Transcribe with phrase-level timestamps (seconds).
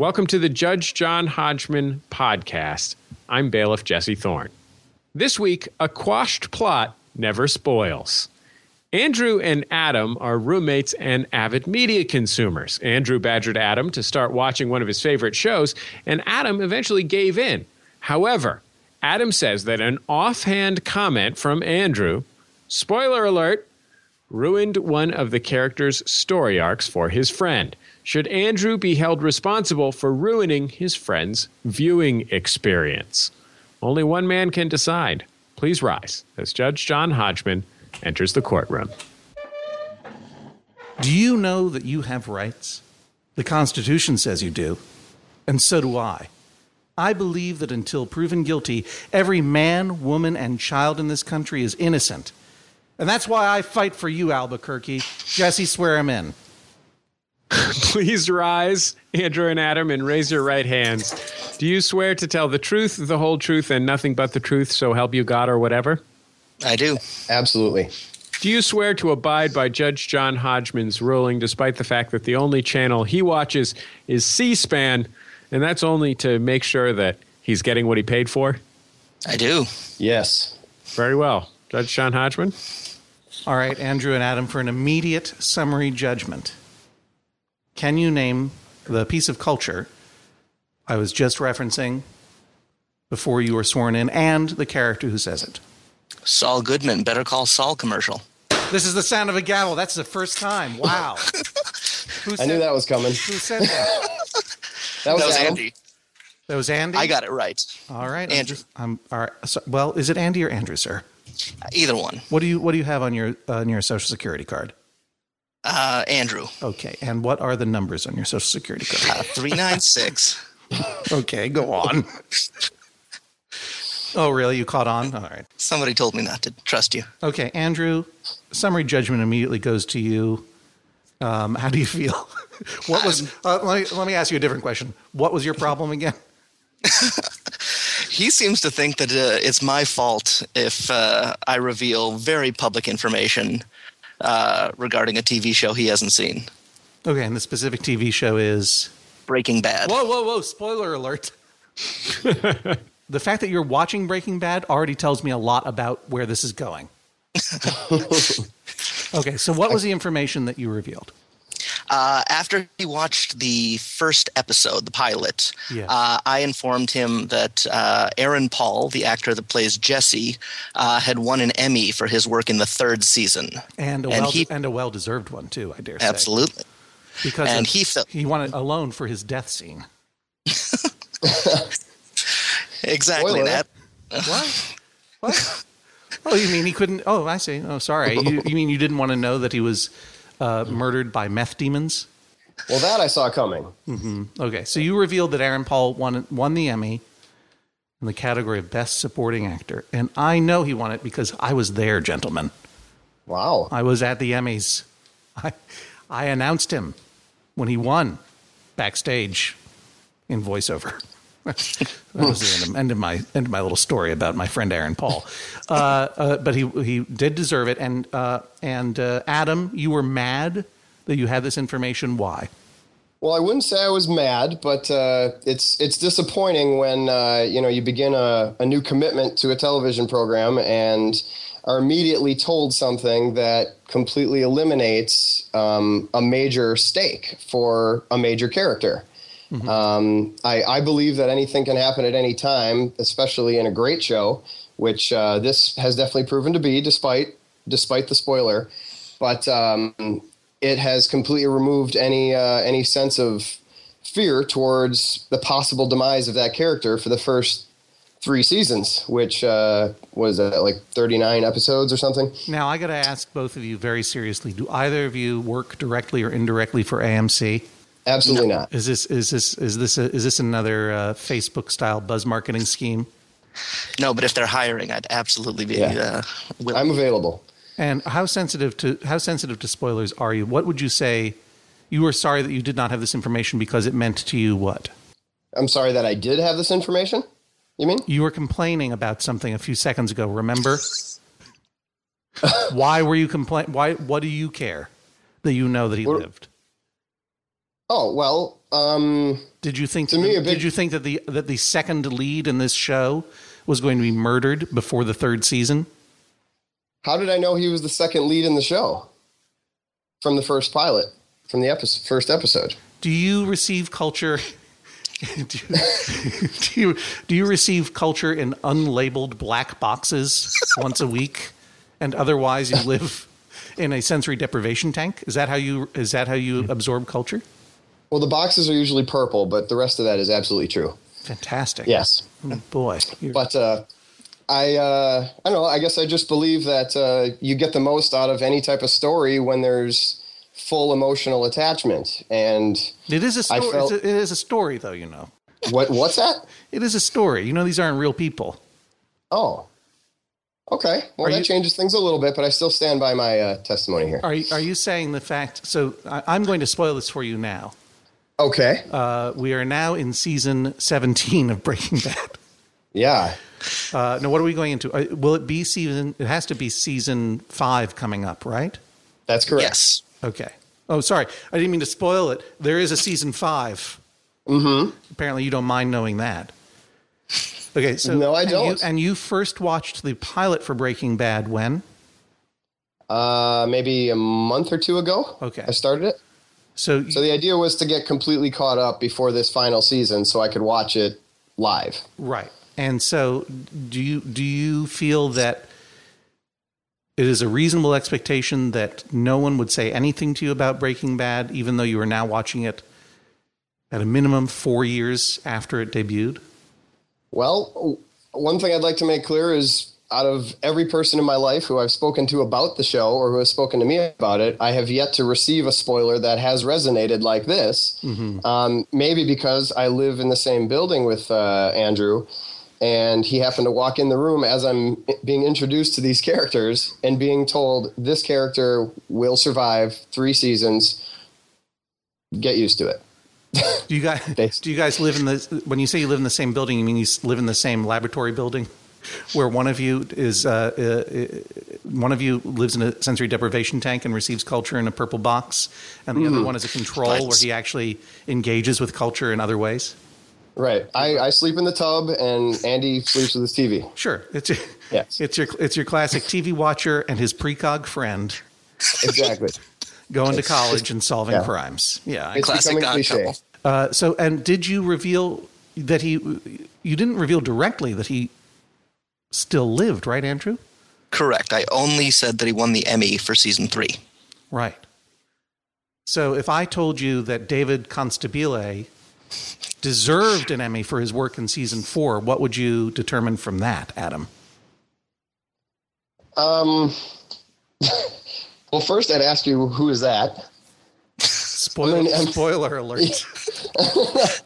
[0.00, 2.94] Welcome to the Judge John Hodgman podcast.
[3.28, 4.48] I'm bailiff Jesse Thorne.
[5.14, 8.30] This week, a quashed plot never spoils.
[8.94, 12.78] Andrew and Adam are roommates and avid media consumers.
[12.78, 15.74] Andrew badgered Adam to start watching one of his favorite shows,
[16.06, 17.66] and Adam eventually gave in.
[17.98, 18.62] However,
[19.02, 22.22] Adam says that an offhand comment from Andrew,
[22.68, 23.68] spoiler alert,
[24.30, 27.76] ruined one of the character's story arcs for his friend.
[28.02, 33.32] Should Andrew be held responsible for ruining his friend's viewing experience?
[33.82, 35.24] Only one man can decide.
[35.56, 37.64] Please rise as Judge John Hodgman
[38.02, 38.88] enters the courtroom.
[41.00, 42.82] Do you know that you have rights?
[43.34, 44.78] The Constitution says you do,
[45.46, 46.28] and so do I.
[46.96, 51.74] I believe that until proven guilty, every man, woman, and child in this country is
[51.76, 52.32] innocent.
[53.00, 55.00] And that's why I fight for you, Albuquerque.
[55.24, 56.34] Jesse, swear him in.
[57.48, 61.56] Please rise, Andrew and Adam, and raise your right hands.
[61.56, 64.70] Do you swear to tell the truth, the whole truth, and nothing but the truth,
[64.70, 66.02] so help you God or whatever?
[66.62, 66.98] I do.
[67.30, 67.88] Absolutely.
[68.42, 72.36] Do you swear to abide by Judge John Hodgman's ruling, despite the fact that the
[72.36, 73.74] only channel he watches
[74.08, 75.08] is C SPAN,
[75.50, 78.58] and that's only to make sure that he's getting what he paid for?
[79.26, 79.64] I do.
[79.96, 80.58] Yes.
[80.84, 81.50] Very well.
[81.70, 82.52] Judge John Hodgman?
[83.46, 86.54] All right, Andrew and Adam, for an immediate summary judgment.
[87.74, 88.50] Can you name
[88.84, 89.88] the piece of culture
[90.88, 92.02] I was just referencing
[93.08, 95.60] before you were sworn in and the character who says it?
[96.24, 98.22] Saul Goodman, Better Call Saul commercial.
[98.72, 99.74] This is the sound of a gavel.
[99.74, 100.76] That's the first time.
[100.78, 101.16] Wow.
[102.24, 103.06] Who I knew that was coming.
[103.06, 104.08] Who said that?
[105.04, 105.72] That was, That was Andy.
[106.46, 106.98] That was Andy.
[106.98, 107.58] I got it right.
[107.88, 108.54] All right, I'm Andrew.
[108.56, 109.30] just- I'm all right.
[109.46, 111.02] So, well, is it Andy or Andrew, sir?
[111.72, 112.20] Either one.
[112.28, 114.72] What do you What do you have on your on your social security card?
[115.62, 116.46] Uh, Andrew.
[116.62, 119.20] Okay, and what are the numbers on your social security card?
[119.20, 120.42] Uh, 396.
[121.12, 122.04] okay, go on.
[124.14, 124.56] oh, really?
[124.56, 125.14] You caught on?
[125.14, 125.44] All right.
[125.58, 127.02] Somebody told me not to trust you.
[127.22, 128.04] Okay, Andrew.
[128.52, 130.46] Summary judgment immediately goes to you.
[131.20, 132.14] Um, how do you feel?
[132.86, 133.30] what was?
[133.44, 134.94] Uh, let me let me ask you a different question.
[135.12, 136.14] What was your problem again?
[138.10, 142.88] He seems to think that uh, it's my fault if uh, I reveal very public
[142.88, 143.62] information
[144.20, 146.44] uh, regarding a TV show he hasn't seen.
[147.06, 148.90] Okay, and the specific TV show is.
[149.26, 149.90] Breaking Bad.
[149.90, 150.40] Whoa, whoa, whoa!
[150.40, 151.30] Spoiler alert.
[153.08, 156.42] the fact that you're watching Breaking Bad already tells me a lot about where this
[156.42, 156.88] is going.
[159.14, 161.12] okay, so what was the information that you revealed?
[161.90, 165.86] Uh, after he watched the first episode, the pilot, Yes.
[165.90, 170.36] uh, I informed him that uh, Aaron Paul, the actor that plays Jesse,
[170.76, 173.50] uh, had won an Emmy for his work in the third season.
[173.76, 176.06] And a And well he- and a well deserved one too, I dare say.
[176.06, 176.64] Absolutely.
[177.24, 179.84] Because And of- he felt- he wanted a loan for his death scene.
[182.82, 183.44] Exactly, Spoiler.
[183.44, 183.66] Nat.
[184.26, 184.76] What?
[185.20, 185.64] what?
[186.26, 187.02] Oh, you mean he couldn't?
[187.06, 187.62] Oh, I see.
[187.66, 188.14] Oh, sorry.
[188.18, 189.90] You, you mean you didn't want to know that he was
[190.40, 192.06] uh, murdered by meth demons?
[192.68, 193.66] Well, that I saw coming.
[194.38, 197.00] Okay, so you revealed that Aaron Paul won won the Emmy
[198.00, 201.52] in the category of Best Supporting Actor, and I know he won it because I
[201.52, 202.50] was there, gentlemen.
[203.26, 203.68] Wow.
[203.70, 204.84] I was at the Emmys.
[205.36, 205.52] I
[206.08, 206.94] I announced him
[207.54, 208.18] when he won
[208.76, 209.56] backstage
[210.28, 211.02] in voiceover.
[212.14, 214.46] that was the end of, end of my end of my little story about my
[214.46, 215.24] friend Aaron Paul.
[215.70, 217.78] Uh, uh, but he he did deserve it.
[217.78, 220.64] And uh, and uh, Adam, you were mad
[221.04, 222.16] that you had this information.
[222.16, 222.48] Why?
[223.20, 227.60] Well, I wouldn't say I was mad, but uh, it's it's disappointing when uh, you
[227.60, 231.22] know you begin a, a new commitment to a television program and
[231.64, 239.04] are immediately told something that completely eliminates um, a major stake for a major character.
[239.68, 244.02] Um, I, I believe that anything can happen at any time, especially in a great
[244.02, 244.42] show,
[244.76, 247.28] which uh, this has definitely proven to be, despite
[247.68, 248.68] despite the spoiler.
[249.18, 250.22] But um,
[250.60, 253.58] it has completely removed any uh, any sense of
[254.02, 257.66] fear towards the possible demise of that character for the first
[258.22, 262.32] three seasons, which uh, was like 39 episodes or something.
[262.48, 265.78] Now I got to ask both of you very seriously: Do either of you work
[265.78, 267.64] directly or indirectly for AMC?
[268.06, 268.72] Absolutely not.
[268.74, 272.64] Is this is this is this a, is this another uh, Facebook style buzz marketing
[272.64, 273.06] scheme?
[274.00, 276.22] No, but if they're hiring, I'd absolutely be Yeah.
[276.66, 276.72] uh.
[276.74, 277.42] I'm available.
[277.78, 280.46] And how sensitive to how sensitive to spoilers are you?
[280.46, 281.34] What would you say?
[281.90, 284.54] You were sorry that you did not have this information because it meant to you
[284.56, 284.88] what?
[285.56, 287.24] I'm sorry that I did have this information.
[287.78, 287.98] You mean?
[288.06, 290.26] You were complaining about something a few seconds ago.
[290.28, 290.78] Remember?
[292.72, 293.66] why were you complain?
[293.72, 293.94] Why?
[293.94, 294.88] What do you care
[295.42, 296.46] that you know that he What- lived?
[297.92, 301.02] Oh well, um, Did you think To that me, the, big- did you think that
[301.02, 303.24] the that the second lead in this show
[303.66, 305.86] was going to be murdered before the third season?
[307.04, 309.08] how did I know he was the second lead in the show
[310.22, 311.06] from the first pilot,
[311.48, 312.76] from the episode, first episode?
[313.00, 314.38] Do you receive culture?
[315.48, 315.76] do, you,
[316.60, 316.96] do you
[317.26, 321.50] do you receive culture in unlabeled black boxes once a week,
[322.00, 323.26] and otherwise you live
[323.76, 325.24] in a sensory deprivation tank?
[325.26, 327.42] Is that how you is that how you absorb culture?
[328.10, 330.94] Well, the boxes are usually purple, but the rest of that is absolutely true.
[331.22, 331.86] Fantastic.
[331.86, 332.22] Yes.
[332.44, 332.98] Oh, boy.
[333.20, 333.84] You're- But uh,
[334.48, 335.64] I, uh, I don't know.
[335.64, 338.82] I guess I just believe that uh, you get the most out of any type
[338.82, 340.20] of story when there's
[340.52, 342.24] full emotional attachment.
[342.30, 342.76] And
[343.08, 343.70] it is a story.
[343.70, 344.90] felt- it is a story, though.
[344.92, 345.30] You know,
[345.70, 346.44] what what's that?
[346.72, 347.44] it is a story.
[347.46, 348.60] You know, these aren't real people.
[349.30, 349.68] Oh,
[350.72, 351.02] okay.
[351.16, 353.38] Well, Are that you- changes things a little bit, but I still stand by my
[353.38, 354.20] uh, testimony here.
[354.24, 355.64] Are you, are you saying the fact?
[355.64, 357.72] So I, I'm going to spoil this for you now.
[358.40, 358.82] Okay.
[358.90, 362.30] Uh, we are now in season 17 of Breaking Bad.
[362.92, 363.34] Yeah.
[363.92, 364.90] Uh, now, what are we going into?
[364.92, 366.14] Uh, will it be season?
[366.18, 368.78] It has to be season five coming up, right?
[369.26, 369.62] That's correct.
[369.64, 370.02] Yes.
[370.24, 370.48] Okay.
[370.88, 371.26] Oh, sorry.
[371.52, 372.40] I didn't mean to spoil it.
[372.58, 374.00] There is a season five.
[374.48, 374.96] Mm-hmm.
[375.12, 376.50] Apparently, you don't mind knowing that.
[377.76, 377.98] Okay.
[377.98, 378.80] So No, I don't.
[378.80, 381.82] You, and you first watched the pilot for Breaking Bad when?
[383.10, 385.36] Uh, maybe a month or two ago.
[385.42, 385.64] Okay.
[385.68, 386.14] I started it.
[386.80, 390.40] So, So the idea was to get completely caught up before this final season, so
[390.40, 391.20] I could watch it
[391.58, 392.00] live.
[392.16, 392.50] Right.
[392.78, 393.44] And so
[393.90, 395.66] do you do you feel that
[397.18, 401.18] it is a reasonable expectation that no one would say anything to you about Breaking
[401.18, 402.82] Bad even though you are now watching it
[403.92, 406.38] at a minimum 4 years after it debuted?
[407.30, 407.98] Well,
[408.32, 411.64] one thing I'd like to make clear is out of every person in my life
[411.64, 414.56] who I've spoken to about the show or who has spoken to me about it,
[414.60, 417.98] I have yet to receive a spoiler that has resonated like this.
[418.44, 422.26] Um, maybe because I live in the same building with uh, Andrew,
[422.80, 426.96] and he happened to walk in the room as I'm being introduced to these characters
[427.04, 431.06] and being told this character will survive three seasons.
[432.38, 433.02] Get used to it.
[433.88, 436.24] Do you guys do you guys live in the when you say you live in
[436.24, 438.68] the same building you mean you live in the same laboratory building
[439.32, 443.80] where one of you is uh, uh, one of you lives in a sensory deprivation
[443.80, 445.68] tank and receives culture in a purple box
[446.06, 447.98] and the other one is a control where he actually
[448.28, 449.94] engages with culture in other ways?
[450.56, 450.86] Right.
[450.94, 453.88] I, I sleep in the tub, and Andy sleeps with his TV.
[453.96, 454.58] Sure, it's your,
[454.90, 455.20] Yes.
[455.20, 458.38] it's your it's your classic TV watcher and his precog friend
[459.04, 459.48] Exactly.
[460.10, 461.44] going to college and solving yeah.
[461.44, 462.00] crimes.
[462.04, 462.34] Yeah.
[462.34, 463.32] It's Classic cliche.
[463.64, 466.12] Uh, so, and did you reveal that he?
[466.82, 468.30] You didn't reveal directly that he
[469.30, 470.58] still lived, right, Andrew?
[471.10, 471.52] Correct.
[471.52, 473.96] I only said that he won the Emmy for season three.
[474.50, 474.76] Right.
[476.06, 478.86] So, if I told you that David Constabile
[479.80, 483.92] deserved an Emmy for his work in season four, what would you determine from that,
[483.96, 484.28] Adam?
[486.36, 486.92] Um.
[488.72, 490.50] well, first I'd ask you who is that.
[491.18, 493.26] Spoiler, I mean, spoiler alert.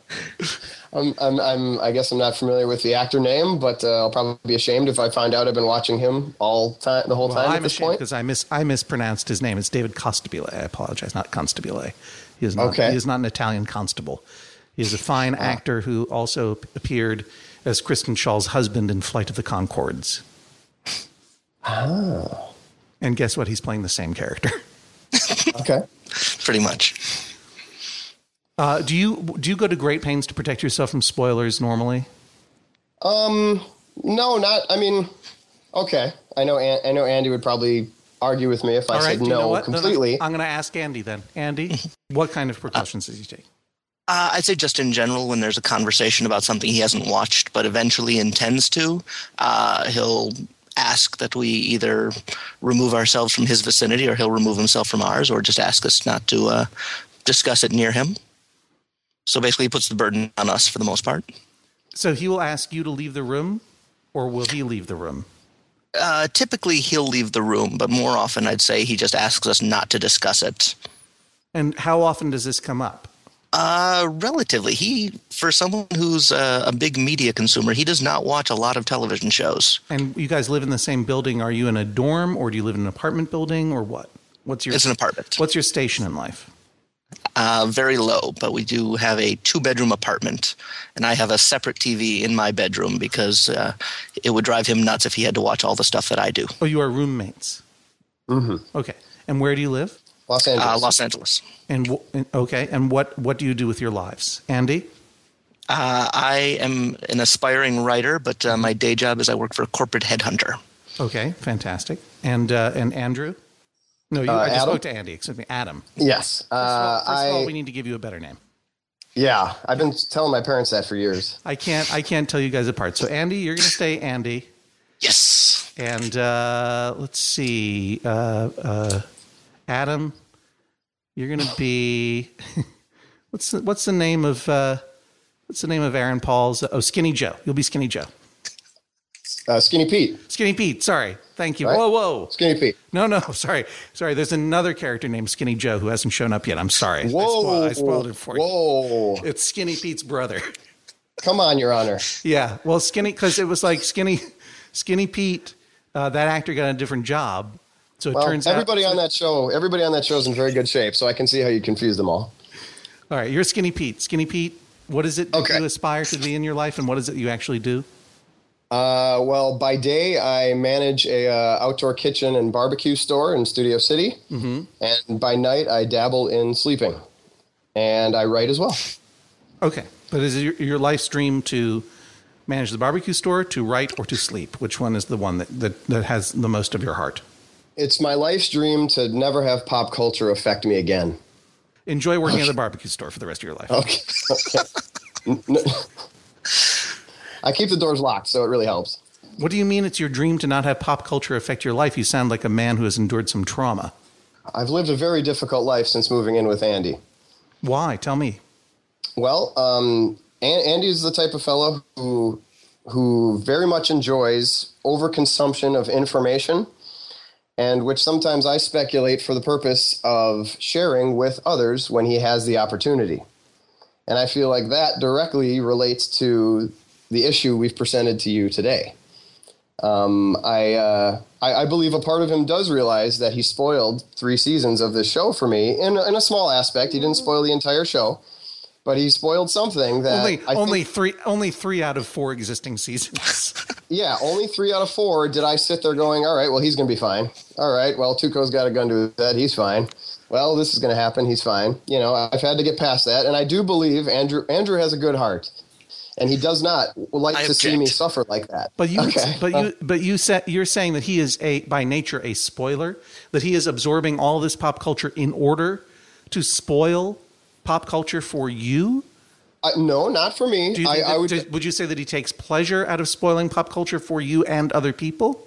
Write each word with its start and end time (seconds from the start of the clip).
I'm, 0.94 1.14
I'm, 1.20 1.41
I'm, 1.41 1.81
I 1.81 1.93
guess 1.93 2.12
I'm 2.12 2.19
not 2.19 2.37
familiar 2.37 2.67
with 2.69 2.82
the 2.82 2.94
actor 2.94 3.20
name, 3.20 3.58
but 3.58 3.82
uh, 3.85 3.99
I'll 3.99 4.11
probably 4.12 4.38
be 4.46 4.55
ashamed 4.55 4.88
if 4.88 4.99
I 5.00 5.11
find 5.11 5.35
out 5.35 5.49
I've 5.49 5.55
been 5.55 5.67
watching 5.67 5.99
him 5.99 6.35
all 6.38 6.75
time, 6.76 7.05
the 7.08 7.17
whole 7.17 7.29
Well, 7.29 7.44
time 7.44 7.50
I'm 7.56 7.62
this 7.64 7.73
ashamed 7.75 7.88
point. 7.88 7.99
because 7.99 8.12
I 8.12 8.23
mis 8.23 8.46
I 8.50 8.64
mispronounced 8.64 9.29
his 9.29 9.43
name. 9.43 9.58
It's 9.58 9.69
David 9.69 9.94
Costabile. 9.94 10.52
I 10.55 10.58
apologize, 10.58 11.14
not 11.14 11.32
Constabile. 11.32 11.93
He 12.38 12.46
is 12.46 12.56
not. 12.56 12.69
Okay. 12.69 12.91
He 12.93 12.96
is 12.96 13.06
not 13.06 13.19
an 13.19 13.25
Italian 13.25 13.67
constable. 13.67 14.23
He 14.76 14.82
is 14.82 14.94
a 14.94 14.99
fine 14.99 15.35
actor 15.35 15.82
who 15.82 16.05
also 16.05 16.58
appeared 16.77 17.24
as 17.65 17.81
Kristen 17.81 18.15
Schaal's 18.15 18.48
husband 18.48 18.91
in 18.91 19.01
Flight 19.01 19.31
of 19.31 19.36
the 19.36 19.43
Conchords. 19.43 20.22
Ah. 21.65 22.51
And 23.01 23.17
guess 23.17 23.36
what? 23.36 23.48
He's 23.48 23.60
playing 23.60 23.82
the 23.82 23.89
same 23.89 24.15
character. 24.15 24.51
Okay. 25.60 25.82
Pretty 26.44 26.60
much. 26.60 27.33
Uh, 28.56 28.81
do 28.82 28.94
you 28.96 29.17
do 29.41 29.51
you 29.51 29.56
go 29.56 29.67
to 29.67 29.77
great 29.77 30.03
pains 30.03 30.27
to 30.29 30.34
protect 30.34 30.63
yourself 30.63 30.91
from 30.91 31.03
spoilers 31.03 31.61
normally? 31.61 32.05
Um. 33.03 33.61
No, 34.03 34.39
not. 34.39 34.63
I 34.70 34.77
mean, 34.77 35.08
okay. 35.75 36.13
I 36.37 36.44
know. 36.44 36.58
An- 36.58 36.81
I 36.84 36.93
know 36.93 37.05
Andy 37.05 37.31
would 37.31 37.43
probably 37.43 37.89
argue 38.20 38.49
with 38.49 38.65
me 38.65 38.77
if 38.77 38.91
I 38.91 38.94
All 38.94 39.01
right. 39.01 39.11
said 39.11 39.19
do 39.19 39.25
you 39.25 39.31
know 39.31 39.41
no 39.41 39.49
what? 39.49 39.69
No, 39.69 39.75
no, 39.75 39.81
completely. 39.81 40.20
I'm 40.20 40.31
going 40.31 40.41
to 40.41 40.46
ask 40.46 40.75
Andy 40.77 41.03
then. 41.03 41.23
Andy, 41.37 41.79
what 42.11 42.32
kind 42.32 42.51
of 42.51 42.58
precautions 42.58 43.06
does 43.06 43.19
he 43.19 43.25
take? 43.25 43.44
Uh, 44.08 44.31
I'd 44.34 44.44
say 44.44 44.55
just 44.55 44.79
in 44.79 44.93
general, 44.93 45.29
when 45.29 45.41
there's 45.41 45.58
a 45.58 45.63
conversation 45.63 46.27
about 46.27 46.43
something 46.43 46.69
he 46.69 46.81
hasn't 46.81 47.06
watched 47.06 47.53
but 47.53 47.65
eventually 47.65 48.19
intends 48.19 48.69
to, 48.70 49.03
uh, 49.39 49.89
he'll 49.91 50.32
ask 50.77 51.17
that 51.19 51.34
we 51.34 51.49
either 51.49 52.13
remove 52.61 52.93
ourselves 52.94 53.32
from 53.32 53.46
his 53.46 53.63
vicinity 53.63 54.06
or 54.08 54.15
he'll 54.15 54.31
remove 54.31 54.58
himself 54.58 54.89
from 54.89 55.01
ours 55.01 55.31
or 55.31 55.41
just 55.41 55.58
ask 55.58 55.87
us 55.87 56.05
not 56.05 56.27
to 56.27 56.49
uh, 56.49 56.65
discuss 57.25 57.65
it 57.65 57.73
near 57.73 57.93
him. 57.93 58.17
So 59.24 59.40
basically, 59.40 59.66
he 59.66 59.70
puts 59.70 59.88
the 59.88 59.94
burden 59.94 60.32
on 60.36 60.50
us 60.50 60.69
for 60.69 60.78
the 60.78 60.84
most 60.84 61.04
part. 61.04 61.24
So 61.94 62.14
he 62.14 62.28
will 62.28 62.40
ask 62.40 62.72
you 62.72 62.82
to 62.82 62.90
leave 62.90 63.14
the 63.14 63.22
room, 63.22 63.60
or 64.12 64.28
will 64.28 64.46
he 64.46 64.62
leave 64.62 64.86
the 64.86 64.96
room? 64.96 65.24
Uh, 65.98 66.26
typically, 66.32 66.76
he'll 66.76 67.06
leave 67.06 67.32
the 67.32 67.43
room, 67.43 67.76
but 67.78 67.88
more 67.88 68.16
often, 68.16 68.46
I'd 68.46 68.60
say 68.60 68.84
he 68.84 68.96
just 68.96 69.14
asks 69.14 69.46
us 69.46 69.62
not 69.62 69.90
to 69.90 69.98
discuss 69.98 70.43
it. 70.43 70.74
And 71.54 71.78
how 71.78 72.02
often 72.02 72.31
does 72.31 72.44
this 72.44 72.58
come 72.58 72.82
up? 72.82 73.08
Uh, 73.52 74.08
relatively. 74.10 74.74
He, 74.74 75.20
for 75.31 75.52
someone 75.52 75.86
who's 75.94 76.32
uh, 76.32 76.64
a 76.66 76.72
big 76.72 76.98
media 76.98 77.32
consumer, 77.32 77.72
he 77.72 77.84
does 77.84 78.02
not 78.02 78.24
watch 78.24 78.50
a 78.50 78.56
lot 78.56 78.76
of 78.76 78.84
television 78.84 79.31
shows. 79.31 79.78
And 79.88 80.16
you 80.16 80.26
guys 80.26 80.50
live 80.50 80.64
in 80.64 80.70
the 80.70 80.78
same 80.78 81.04
building. 81.04 81.40
Are 81.40 81.52
you 81.52 81.69
in 81.69 81.76
a 81.76 81.84
dorm 81.84 82.36
or 82.36 82.50
do 82.50 82.56
you 82.56 82.64
live 82.64 82.74
in 82.74 82.81
an 82.81 82.88
apartment 82.88 83.31
building 83.31 83.72
or 83.72 83.84
what? 83.84 84.10
What's 84.43 84.66
your 84.66 84.74
It's 84.74 84.84
an 84.84 84.90
apartment. 84.90 85.36
What's 85.38 85.54
your 85.54 85.62
station 85.62 86.04
in 86.04 86.16
life? 86.16 86.50
Uh, 87.36 87.67
very 87.69 87.98
low, 87.98 88.32
but 88.38 88.53
we 88.53 88.64
do 88.64 88.94
have 88.94 89.19
a 89.19 89.34
two 89.43 89.58
bedroom 89.58 89.91
apartment, 89.91 90.55
and 90.94 91.05
I 91.05 91.14
have 91.14 91.32
a 91.32 91.38
separate 91.38 91.81
TV 91.81 92.22
in 92.22 92.36
my 92.36 92.53
bedroom 92.53 92.96
because 92.96 93.48
uh, 93.48 93.72
it 94.22 94.31
would 94.31 94.44
drive 94.44 94.69
him 94.69 94.84
nuts 94.84 95.05
if 95.05 95.14
he 95.14 95.24
had 95.24 95.34
to 95.34 95.41
watch 95.41 95.64
all 95.64 95.74
the 95.74 95.82
stuff 95.82 96.08
that 96.10 96.20
I 96.20 96.31
do. 96.31 96.46
Oh, 96.62 96.64
you 96.64 96.81
are 96.81 96.88
roommates. 96.88 97.62
Mm-hmm. 98.29 98.79
Okay. 98.79 98.94
And 99.26 99.41
where 99.41 99.56
do 99.56 99.60
you 99.60 99.70
live? 99.70 99.98
Los 100.29 100.46
Angeles. 100.46 100.67
Uh, 100.69 100.79
Los 100.79 101.00
Angeles. 101.00 101.43
And 101.69 101.86
w- 101.86 102.24
okay, 102.32 102.69
and 102.70 102.91
what 102.91 103.19
what 103.19 103.38
do 103.38 103.44
you 103.44 103.55
do 103.55 103.67
with 103.67 103.81
your 103.81 103.91
lives, 103.91 104.41
Andy? 104.48 104.84
Uh, 105.69 106.08
I 106.12 106.58
am 106.60 106.96
an 107.08 107.20
aspiring 107.20 107.81
writer, 107.81 108.19
but 108.19 108.44
uh, 108.44 108.56
my 108.56 108.72
day 108.74 108.94
job 108.94 109.20
is 109.20 109.29
I 109.29 109.34
work 109.34 109.55
for 109.55 109.62
a 109.62 109.67
corporate 109.67 110.05
headhunter. 110.05 110.55
Okay, 111.00 111.32
fantastic. 111.38 111.98
And 112.22 112.53
uh, 112.53 112.72
and 112.74 112.93
Andrew? 112.94 113.34
No, 114.11 114.23
you, 114.23 114.31
Uh, 114.31 114.34
I 114.37 114.46
just 114.49 114.56
Adam? 114.63 114.69
spoke 114.75 114.82
to 114.82 114.91
Andy. 114.96 115.13
Excuse 115.13 115.39
me, 115.39 115.44
Adam. 115.49 115.82
yes. 115.96 116.44
Uh, 116.51 116.99
First 117.05 117.25
of 117.27 117.34
all, 117.34 117.43
I, 117.43 117.46
we 117.46 117.53
need 117.53 117.67
to 117.67 117.73
give 117.73 117.87
you 117.87 117.94
a 117.94 117.99
better 117.99 118.20
name. 118.20 118.39
yeah, 119.15 119.55
I've 119.67 119.79
been 119.79 119.93
telling 120.11 120.31
my 120.32 120.41
parents 120.41 120.70
that 120.70 120.87
for 120.87 120.96
years. 120.96 121.39
I 121.44 121.55
can't 121.56 121.93
I 121.93 122.03
can't 122.03 122.29
tell 122.29 122.41
you 122.41 122.51
guys 122.51 122.69
apart. 122.69 122.96
So 122.96 123.06
Andy, 123.08 123.37
you're 123.37 123.55
going 123.55 123.65
to 123.65 123.70
stay 123.70 123.99
Andy. 124.01 124.46
Yes. 125.01 125.73
And 125.77 126.17
uh, 126.17 126.94
let's 126.99 127.19
see, 127.19 128.01
uh, 128.05 128.49
uh, 128.63 129.01
Adam, 129.67 130.13
you're 131.17 131.27
going 131.29 131.41
to 131.41 131.56
be 131.56 132.31
what's 133.31 133.51
the, 133.51 133.61
what's 133.63 133.84
the 133.84 133.93
name 133.93 134.25
of 134.25 134.49
uh, 134.49 134.77
what's 135.46 135.61
the 135.63 135.67
name 135.67 135.82
of 135.82 135.94
Aaron 135.96 136.20
Paul's? 136.20 136.63
Oh, 136.70 136.79
Skinny 136.81 137.13
Joe. 137.13 137.34
You'll 137.44 137.56
be 137.56 137.63
Skinny 137.63 137.89
Joe. 137.89 138.05
Uh, 139.46 139.60
Skinny 139.60 139.89
Pete. 139.89 140.19
Skinny 140.32 140.55
Pete. 140.55 140.82
Sorry, 140.82 141.19
thank 141.36 141.60
you. 141.60 141.69
Right. 141.69 141.77
Whoa, 141.77 141.91
whoa. 141.91 142.29
Skinny 142.31 142.58
Pete. 142.58 142.77
No, 142.93 143.06
no, 143.06 143.20
sorry, 143.32 143.65
sorry. 143.93 144.15
There's 144.15 144.32
another 144.32 144.72
character 144.72 145.06
named 145.08 145.29
Skinny 145.31 145.55
Joe 145.55 145.79
who 145.79 145.89
hasn't 145.89 146.13
shown 146.15 146.32
up 146.32 146.46
yet. 146.46 146.58
I'm 146.58 146.70
sorry. 146.70 147.03
I 147.03 147.08
Whoa. 147.08 147.41
spoiled, 147.43 147.65
I 147.65 147.72
spoiled 147.72 148.06
it 148.06 148.17
for 148.17 148.36
you. 148.36 148.43
Whoa. 148.43 149.17
It's 149.24 149.43
Skinny 149.43 149.77
Pete's 149.77 150.03
brother. 150.03 150.41
Come 151.22 151.41
on, 151.41 151.58
Your 151.58 151.72
Honor. 151.72 151.98
Yeah, 152.22 152.58
well, 152.65 152.81
Skinny 152.81 153.13
because 153.13 153.39
it 153.39 153.44
was 153.44 153.63
like 153.63 153.82
Skinny, 153.82 154.20
Skinny 154.72 155.06
Pete. 155.06 155.55
Uh, 155.94 156.08
that 156.08 156.27
actor 156.27 156.53
got 156.55 156.70
a 156.70 156.72
different 156.72 157.05
job, 157.05 157.56
so 158.01 158.10
it 158.10 158.15
Well, 158.15 158.27
turns 158.27 158.48
everybody 158.48 158.84
out. 158.84 158.91
on 158.91 158.96
that 158.96 159.13
show, 159.13 159.48
everybody 159.51 159.84
on 159.84 159.93
that 159.93 160.05
show 160.05 160.19
is 160.19 160.27
in 160.27 160.34
very 160.34 160.53
good 160.53 160.69
shape, 160.69 160.96
so 160.96 161.06
I 161.06 161.13
can 161.13 161.29
see 161.29 161.41
how 161.41 161.46
you 161.48 161.60
confuse 161.60 161.96
them 161.96 162.08
all. 162.08 162.32
All 163.13 163.19
right, 163.19 163.31
you're 163.31 163.44
Skinny 163.44 163.70
Pete. 163.70 164.03
Skinny 164.03 164.27
Pete, 164.27 164.60
what 164.89 165.06
is 165.06 165.20
it 165.20 165.31
that 165.31 165.39
Okay. 165.39 165.58
you 165.58 165.65
aspire 165.65 166.05
to 166.06 166.19
be 166.19 166.34
in 166.34 166.43
your 166.43 166.55
life, 166.55 166.79
and 166.79 166.89
what 166.89 166.98
is 166.98 167.08
it 167.08 167.15
you 167.15 167.29
actually 167.29 167.60
do? 167.60 167.84
Uh, 168.74 169.20
well, 169.20 169.56
by 169.56 169.76
day, 169.76 170.19
I 170.19 170.52
manage 170.54 171.06
a 171.06 171.28
uh, 171.28 171.58
outdoor 171.60 171.94
kitchen 171.94 172.34
and 172.34 172.52
barbecue 172.52 172.96
store 172.96 173.32
in 173.32 173.46
Studio 173.46 173.78
City, 173.78 174.16
mm-hmm. 174.28 174.62
and 174.81 175.20
by 175.20 175.36
night, 175.36 175.69
I 175.69 175.84
dabble 175.84 176.26
in 176.26 176.56
sleeping, 176.56 176.96
and 177.76 178.16
I 178.16 178.24
write 178.24 178.50
as 178.50 178.58
well. 178.58 178.76
Okay, 179.62 179.84
but 180.10 180.22
is 180.22 180.34
it 180.34 180.40
your, 180.40 180.54
your 180.54 180.78
life's 180.81 181.06
dream 181.06 181.40
to 181.43 181.84
manage 182.48 182.72
the 182.72 182.78
barbecue 182.78 183.12
store, 183.12 183.44
to 183.44 183.64
write, 183.64 183.96
or 183.96 184.04
to 184.06 184.16
sleep? 184.16 184.60
Which 184.60 184.81
one 184.81 184.96
is 184.96 185.04
the 185.04 185.16
one 185.16 185.38
that, 185.38 185.60
that, 185.60 185.86
that 185.86 186.06
has 186.06 186.32
the 186.32 186.48
most 186.48 186.74
of 186.74 186.82
your 186.82 186.94
heart? 186.94 187.22
It's 187.76 188.00
my 188.00 188.14
life's 188.14 188.48
dream 188.48 188.88
to 188.88 189.08
never 189.08 189.44
have 189.44 189.64
pop 189.66 189.93
culture 189.93 190.32
affect 190.32 190.66
me 190.66 190.81
again. 190.81 191.19
Enjoy 191.86 192.19
working 192.19 192.40
at 192.40 192.48
the 192.48 192.54
barbecue 192.54 192.90
store 192.90 193.12
for 193.12 193.20
the 193.20 193.26
rest 193.28 193.44
of 193.44 193.46
your 193.46 193.54
life. 193.54 193.70
Okay. 193.70 194.00
okay. 195.46 195.70
I 197.44 197.53
keep 197.53 197.69
the 197.69 197.77
doors 197.77 198.01
locked, 198.01 198.27
so 198.27 198.43
it 198.43 198.48
really 198.48 198.67
helps. 198.67 198.98
What 199.36 199.51
do 199.51 199.56
you 199.56 199.65
mean 199.65 199.84
it's 199.84 200.01
your 200.01 200.08
dream 200.08 200.39
to 200.39 200.46
not 200.46 200.65
have 200.65 200.81
pop 200.81 201.05
culture 201.05 201.36
affect 201.36 201.65
your 201.65 201.74
life? 201.74 201.98
You 201.98 202.05
sound 202.05 202.31
like 202.31 202.44
a 202.44 202.48
man 202.48 202.79
who 202.79 202.84
has 202.84 202.96
endured 202.96 203.29
some 203.29 203.44
trauma. 203.44 203.93
I've 204.55 204.70
lived 204.70 204.89
a 204.91 204.96
very 204.96 205.22
difficult 205.22 205.65
life 205.65 205.86
since 205.86 206.10
moving 206.10 206.36
in 206.36 206.46
with 206.46 206.63
Andy. 206.63 206.98
Why? 207.60 207.96
Tell 207.96 208.17
me. 208.17 208.41
Well, 209.17 209.53
um, 209.56 210.19
An- 210.43 210.67
Andy's 210.67 211.03
the 211.03 211.13
type 211.13 211.34
of 211.34 211.43
fellow 211.43 211.84
who 211.96 212.41
who 212.86 213.39
very 213.43 213.67
much 213.67 213.91
enjoys 213.91 214.72
overconsumption 214.84 215.79
of 215.79 215.89
information, 215.89 216.67
and 217.56 217.86
which 217.86 218.03
sometimes 218.03 218.44
I 218.44 218.58
speculate 218.58 219.22
for 219.22 219.32
the 219.32 219.41
purpose 219.41 219.98
of 220.05 220.55
sharing 220.58 221.17
with 221.17 221.41
others 221.46 221.91
when 221.91 222.05
he 222.05 222.20
has 222.20 222.44
the 222.44 222.58
opportunity. 222.58 223.22
And 224.06 224.19
I 224.19 224.27
feel 224.27 224.51
like 224.51 224.69
that 224.69 225.01
directly 225.01 225.60
relates 225.60 226.06
to 226.19 226.72
the 227.11 227.25
issue 227.25 227.56
we've 227.56 227.77
presented 227.77 228.19
to 228.20 228.31
you 228.31 228.49
today. 228.49 228.94
Um, 229.82 230.37
I, 230.44 230.75
uh, 230.75 231.20
I 231.43 231.55
I 231.63 231.67
believe 231.67 231.94
a 231.94 232.01
part 232.01 232.23
of 232.23 232.31
him 232.31 232.46
does 232.46 232.70
realize 232.70 233.19
that 233.19 233.32
he 233.32 233.43
spoiled 233.43 234.05
three 234.17 234.37
seasons 234.37 234.81
of 234.81 234.93
this 234.94 235.11
show 235.11 235.32
for 235.32 235.49
me 235.49 235.79
in 235.79 235.96
a- 235.96 236.06
in 236.08 236.15
a 236.15 236.20
small 236.20 236.51
aspect. 236.51 236.93
He 236.93 237.01
didn't 237.01 237.17
spoil 237.17 237.43
the 237.43 237.53
entire 237.53 237.84
show, 237.84 238.20
but 238.84 238.96
he 238.96 239.11
spoiled 239.11 239.51
something 239.51 240.03
that 240.03 240.20
Only, 240.20 240.41
only 240.46 240.84
think, 240.84 240.94
three, 240.94 241.15
only 241.27 241.51
three 241.51 241.82
out 241.82 241.96
of 241.96 242.06
four 242.06 242.32
existing 242.32 242.79
seasons. 242.79 243.53
yeah, 243.89 244.17
only 244.23 244.46
three 244.46 244.73
out 244.73 244.82
of 244.82 244.91
four 244.91 245.29
did 245.29 245.43
I 245.43 245.56
sit 245.56 245.82
there 245.82 245.94
going, 245.94 246.25
all 246.25 246.37
right, 246.37 246.49
well 246.51 246.61
he's 246.61 246.77
gonna 246.77 246.89
be 246.89 246.96
fine. 246.96 247.29
All 247.58 247.75
right, 247.75 247.99
well 247.99 248.15
Tuco's 248.17 248.51
got 248.51 248.69
a 248.69 248.70
gun 248.70 248.89
to 248.89 248.94
his 248.94 249.13
head, 249.19 249.34
he's 249.37 249.55
fine. 249.55 249.89
Well, 250.29 250.55
this 250.56 250.73
is 250.73 250.79
gonna 250.79 250.94
happen, 250.94 251.27
he's 251.27 251.43
fine. 251.43 251.75
You 251.87 251.99
know, 251.99 252.15
I've 252.15 252.41
had 252.41 252.58
to 252.58 252.63
get 252.65 252.79
past 252.79 253.05
that, 253.06 253.27
and 253.27 253.34
I 253.37 253.44
do 253.44 253.65
believe 253.65 254.06
Andrew 254.08 254.44
Andrew 254.49 254.79
has 254.79 254.93
a 254.93 254.96
good 254.96 255.17
heart, 255.17 255.51
and 256.19 256.31
he 256.31 256.37
does 256.37 256.63
not 256.63 256.89
like 257.13 257.37
I 257.37 257.44
to 257.44 257.55
see 257.55 257.77
me 257.77 257.87
suffer 257.87 258.25
like 258.29 258.49
that. 258.49 258.73
But 258.77 258.91
you, 258.91 259.01
Okay. 259.03 259.37
but 259.41 259.53
you, 259.53 259.73
but 259.83 260.01
you 260.01 260.19
said 260.19 260.44
you're 260.47 260.65
saying 260.65 260.93
that 260.94 261.05
he 261.05 261.19
is 261.19 261.39
a 261.41 261.61
by 261.63 261.85
nature 261.85 262.21
a 262.25 262.35
spoiler. 262.35 262.97
That 263.33 263.43
he 263.43 263.55
is 263.55 263.67
absorbing 263.67 264.19
all 264.21 264.41
this 264.41 264.56
pop 264.56 264.81
culture 264.81 265.13
in 265.17 265.33
order 265.33 265.85
to 266.31 266.43
spoil 266.43 267.19
pop 267.65 267.87
culture 267.87 268.21
for 268.21 268.49
you. 268.49 269.05
Uh, 269.63 269.71
no, 269.79 270.09
not 270.09 270.37
for 270.37 270.47
me. 270.47 270.75
Do 270.75 270.83
you 270.83 270.89
I, 270.89 270.94
think 270.97 271.06
I 271.09 271.19
would 271.19 271.31
do- 271.31 271.44
would 271.51 271.65
you 271.65 271.71
say 271.73 271.87
that 271.87 271.99
he 271.99 272.05
takes 272.05 272.33
pleasure 272.33 272.87
out 272.87 273.01
of 273.01 273.09
spoiling 273.09 273.49
pop 273.49 273.71
culture 273.71 273.99
for 273.99 274.21
you 274.21 274.44
and 274.44 274.71
other 274.73 274.93
people? 274.93 275.47